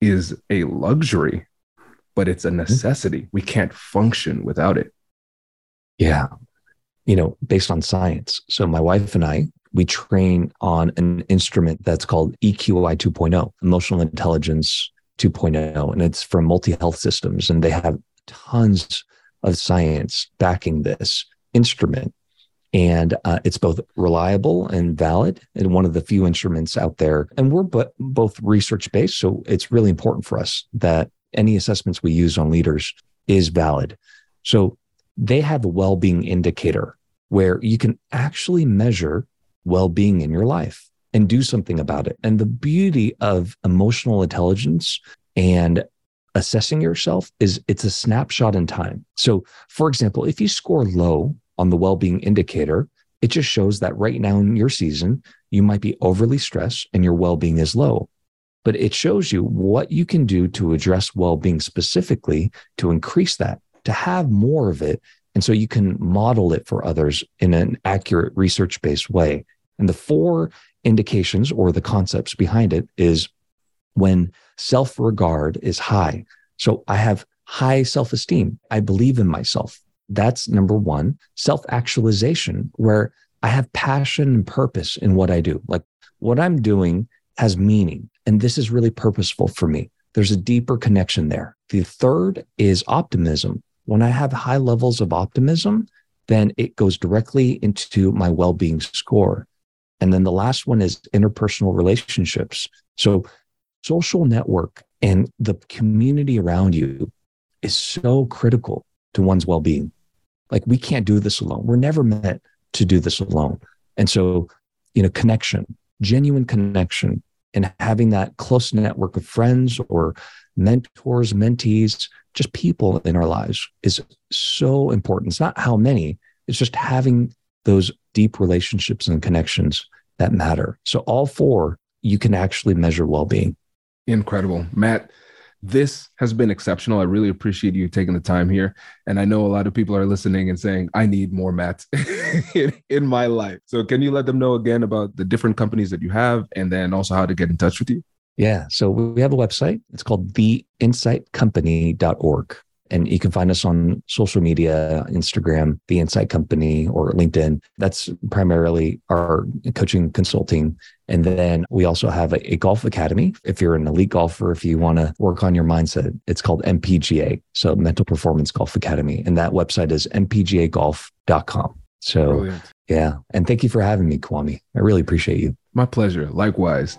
is 0.00 0.36
a 0.50 0.64
luxury, 0.64 1.46
but 2.14 2.28
it's 2.28 2.44
a 2.44 2.48
mm-hmm. 2.48 2.58
necessity. 2.58 3.28
We 3.32 3.40
can't 3.40 3.72
function 3.72 4.44
without 4.44 4.76
it. 4.76 4.92
Yeah. 5.98 6.26
You 7.04 7.16
know, 7.16 7.36
based 7.46 7.70
on 7.70 7.82
science. 7.82 8.40
So 8.48 8.66
my 8.66 8.80
wife 8.80 9.14
and 9.14 9.24
I, 9.24 9.48
we 9.72 9.84
train 9.84 10.52
on 10.60 10.92
an 10.96 11.22
instrument 11.22 11.84
that's 11.84 12.04
called 12.04 12.38
EQI 12.40 12.96
2.0, 12.96 13.52
emotional 13.62 14.00
intelligence 14.00 14.90
2.0, 15.18 15.92
and 15.92 16.02
it's 16.02 16.22
from 16.22 16.44
multi 16.44 16.76
health 16.78 16.96
systems. 16.96 17.50
And 17.50 17.62
they 17.62 17.70
have 17.70 17.98
tons 18.26 19.04
of 19.42 19.58
science 19.58 20.30
backing 20.38 20.82
this 20.82 21.24
instrument 21.52 22.14
and 22.72 23.14
uh, 23.24 23.38
it's 23.44 23.58
both 23.58 23.80
reliable 23.96 24.66
and 24.68 24.96
valid 24.96 25.40
and 25.54 25.72
one 25.72 25.84
of 25.84 25.92
the 25.92 26.00
few 26.00 26.26
instruments 26.26 26.76
out 26.76 26.96
there 26.98 27.28
and 27.36 27.52
we're 27.52 27.62
but 27.62 27.92
both 27.98 28.38
research 28.42 28.90
based 28.92 29.18
so 29.18 29.42
it's 29.46 29.70
really 29.70 29.90
important 29.90 30.24
for 30.24 30.38
us 30.38 30.66
that 30.72 31.10
any 31.34 31.56
assessments 31.56 32.02
we 32.02 32.12
use 32.12 32.38
on 32.38 32.50
leaders 32.50 32.94
is 33.26 33.48
valid 33.48 33.98
so 34.42 34.76
they 35.16 35.40
have 35.40 35.64
a 35.64 35.68
well-being 35.68 36.24
indicator 36.24 36.96
where 37.28 37.58
you 37.62 37.78
can 37.78 37.98
actually 38.12 38.64
measure 38.64 39.26
well-being 39.64 40.20
in 40.20 40.30
your 40.30 40.46
life 40.46 40.90
and 41.12 41.28
do 41.28 41.42
something 41.42 41.78
about 41.78 42.06
it. 42.06 42.18
And 42.22 42.38
the 42.38 42.46
beauty 42.46 43.14
of 43.20 43.56
emotional 43.64 44.22
intelligence 44.22 45.00
and 45.36 45.84
assessing 46.34 46.80
yourself 46.80 47.30
is 47.40 47.60
it's 47.68 47.84
a 47.84 47.90
snapshot 47.90 48.54
in 48.54 48.66
time. 48.66 49.04
So 49.16 49.44
for 49.68 49.88
example 49.88 50.24
if 50.24 50.40
you 50.40 50.48
score 50.48 50.84
low 50.84 51.34
on 51.58 51.70
the 51.70 51.76
well-being 51.76 52.20
indicator, 52.20 52.88
it 53.20 53.28
just 53.28 53.48
shows 53.48 53.80
that 53.80 53.96
right 53.96 54.20
now 54.20 54.38
in 54.38 54.56
your 54.56 54.68
season, 54.68 55.22
you 55.50 55.62
might 55.62 55.80
be 55.80 55.96
overly 56.00 56.38
stressed 56.38 56.88
and 56.92 57.04
your 57.04 57.14
well-being 57.14 57.58
is 57.58 57.76
low. 57.76 58.08
But 58.64 58.76
it 58.76 58.94
shows 58.94 59.32
you 59.32 59.44
what 59.44 59.92
you 59.92 60.04
can 60.04 60.26
do 60.26 60.48
to 60.48 60.72
address 60.72 61.14
well-being 61.14 61.60
specifically 61.60 62.50
to 62.78 62.90
increase 62.90 63.36
that, 63.36 63.60
to 63.84 63.92
have 63.92 64.30
more 64.30 64.70
of 64.70 64.82
it. 64.82 65.00
And 65.34 65.42
so 65.42 65.52
you 65.52 65.68
can 65.68 65.96
model 65.98 66.52
it 66.52 66.66
for 66.66 66.84
others 66.84 67.24
in 67.38 67.54
an 67.54 67.78
accurate 67.84 68.32
research-based 68.36 69.10
way. 69.10 69.44
And 69.78 69.88
the 69.88 69.94
four 69.94 70.50
indications 70.84 71.50
or 71.50 71.72
the 71.72 71.80
concepts 71.80 72.34
behind 72.34 72.72
it 72.72 72.88
is 72.96 73.28
when 73.94 74.32
self-regard 74.56 75.58
is 75.62 75.78
high. 75.78 76.24
So 76.58 76.84
I 76.86 76.96
have 76.96 77.24
high 77.44 77.82
self-esteem. 77.82 78.58
I 78.70 78.80
believe 78.80 79.18
in 79.18 79.26
myself 79.26 79.82
that's 80.14 80.48
number 80.48 80.74
one. 80.74 81.18
Self 81.36 81.64
actualization, 81.68 82.70
where 82.76 83.12
I 83.42 83.48
have 83.48 83.72
passion 83.72 84.34
and 84.34 84.46
purpose 84.46 84.96
in 84.96 85.14
what 85.14 85.30
I 85.30 85.40
do. 85.40 85.60
Like 85.66 85.82
what 86.18 86.38
I'm 86.38 86.60
doing 86.60 87.08
has 87.38 87.56
meaning, 87.56 88.10
and 88.26 88.40
this 88.40 88.58
is 88.58 88.70
really 88.70 88.90
purposeful 88.90 89.48
for 89.48 89.66
me. 89.66 89.90
There's 90.14 90.30
a 90.30 90.36
deeper 90.36 90.76
connection 90.76 91.28
there. 91.28 91.56
The 91.70 91.82
third 91.82 92.44
is 92.58 92.84
optimism. 92.86 93.62
When 93.84 94.02
I 94.02 94.08
have 94.08 94.32
high 94.32 94.58
levels 94.58 95.00
of 95.00 95.12
optimism, 95.12 95.86
then 96.28 96.52
it 96.56 96.76
goes 96.76 96.96
directly 96.96 97.52
into 97.62 98.12
my 98.12 98.28
well 98.28 98.52
being 98.52 98.80
score. 98.80 99.46
And 100.00 100.12
then 100.12 100.24
the 100.24 100.32
last 100.32 100.66
one 100.66 100.82
is 100.82 101.00
interpersonal 101.14 101.76
relationships. 101.76 102.68
So, 102.96 103.24
social 103.82 104.24
network 104.24 104.82
and 105.00 105.30
the 105.38 105.54
community 105.68 106.38
around 106.38 106.74
you 106.74 107.10
is 107.62 107.76
so 107.76 108.26
critical 108.26 108.84
to 109.14 109.22
one's 109.22 109.46
well 109.46 109.60
being. 109.60 109.92
Like, 110.50 110.64
we 110.66 110.78
can't 110.78 111.06
do 111.06 111.18
this 111.18 111.40
alone. 111.40 111.64
We're 111.64 111.76
never 111.76 112.02
meant 112.02 112.42
to 112.74 112.84
do 112.84 113.00
this 113.00 113.20
alone. 113.20 113.60
And 113.96 114.08
so, 114.08 114.48
you 114.94 115.02
know, 115.02 115.10
connection, 115.10 115.66
genuine 116.00 116.44
connection, 116.44 117.22
and 117.54 117.72
having 117.80 118.10
that 118.10 118.36
close 118.36 118.72
network 118.72 119.16
of 119.16 119.26
friends 119.26 119.80
or 119.88 120.14
mentors, 120.56 121.32
mentees, 121.32 122.08
just 122.34 122.52
people 122.52 122.98
in 123.00 123.16
our 123.16 123.26
lives 123.26 123.68
is 123.82 124.02
so 124.30 124.90
important. 124.90 125.32
It's 125.32 125.40
not 125.40 125.58
how 125.58 125.76
many, 125.76 126.18
it's 126.46 126.58
just 126.58 126.76
having 126.76 127.34
those 127.64 127.92
deep 128.14 128.40
relationships 128.40 129.06
and 129.06 129.22
connections 129.22 129.86
that 130.18 130.32
matter. 130.32 130.78
So, 130.84 131.00
all 131.00 131.26
four, 131.26 131.78
you 132.02 132.18
can 132.18 132.34
actually 132.34 132.74
measure 132.74 133.06
well 133.06 133.24
being. 133.24 133.56
Incredible. 134.06 134.66
Mat, 134.72 135.10
this 135.62 136.08
has 136.16 136.32
been 136.32 136.50
exceptional. 136.50 137.00
I 137.00 137.04
really 137.04 137.28
appreciate 137.28 137.74
you 137.74 137.88
taking 137.88 138.14
the 138.14 138.20
time 138.20 138.50
here. 138.50 138.74
And 139.06 139.20
I 139.20 139.24
know 139.24 139.46
a 139.46 139.48
lot 139.48 139.68
of 139.68 139.74
people 139.74 139.94
are 139.94 140.06
listening 140.06 140.50
and 140.50 140.58
saying, 140.58 140.88
I 140.92 141.06
need 141.06 141.32
more 141.32 141.52
Mat 141.52 141.86
in, 142.54 142.72
in, 142.90 143.06
my 143.06 143.26
life. 143.26 143.60
So, 143.66 143.84
can 143.84 144.02
you 144.02 144.10
let 144.10 144.26
them 144.26 144.38
know 144.38 144.54
again 144.54 144.82
about 144.82 145.16
the 145.16 145.24
different 145.24 145.56
companies 145.56 145.90
that 145.90 146.02
you 146.02 146.10
have 146.10 146.46
and 146.56 146.70
then 146.70 146.92
also 146.92 147.14
how 147.14 147.26
to 147.26 147.34
get 147.34 147.50
in 147.50 147.56
touch 147.56 147.78
with 147.78 147.90
you? 147.90 148.02
Yeah. 148.36 148.66
So, 148.70 148.90
we 148.90 149.20
have 149.20 149.32
a 149.32 149.36
website. 149.36 149.80
It's 149.92 150.02
called 150.02 150.32
theinsightcompany.org. 150.32 152.56
And 152.90 153.08
you 153.08 153.18
can 153.18 153.30
find 153.30 153.50
us 153.50 153.64
on 153.64 154.02
social 154.06 154.42
media, 154.42 155.06
Instagram, 155.08 155.80
The 155.88 155.98
Insight 155.98 156.28
Company, 156.28 156.88
or 156.88 157.12
LinkedIn. 157.12 157.62
That's 157.78 158.10
primarily 158.30 159.00
our 159.08 159.46
coaching 159.74 160.12
consulting. 160.12 160.76
And 161.08 161.24
then 161.24 161.64
we 161.70 161.86
also 161.86 162.10
have 162.10 162.34
a, 162.34 162.52
a 162.52 162.58
golf 162.58 162.84
academy. 162.84 163.34
If 163.44 163.62
you're 163.62 163.76
an 163.76 163.86
elite 163.86 164.10
golfer, 164.10 164.52
if 164.52 164.62
you 164.62 164.76
want 164.76 164.98
to 164.98 165.14
work 165.18 165.42
on 165.42 165.54
your 165.54 165.64
mindset, 165.64 166.18
it's 166.26 166.42
called 166.42 166.62
MPGA. 166.64 167.40
So 167.54 167.74
Mental 167.74 168.04
Performance 168.04 168.50
Golf 168.50 168.76
Academy. 168.76 169.22
And 169.24 169.38
that 169.38 169.52
website 169.52 169.90
is 169.90 170.06
mpgagolf.com. 170.08 171.74
So, 172.00 172.26
Brilliant. 172.26 172.62
yeah. 172.88 173.14
And 173.30 173.46
thank 173.46 173.62
you 173.62 173.70
for 173.70 173.80
having 173.80 174.06
me, 174.06 174.18
Kwame. 174.18 174.60
I 174.76 174.80
really 174.80 175.00
appreciate 175.00 175.40
you. 175.40 175.56
My 175.72 175.86
pleasure. 175.86 176.26
Likewise. 176.26 176.98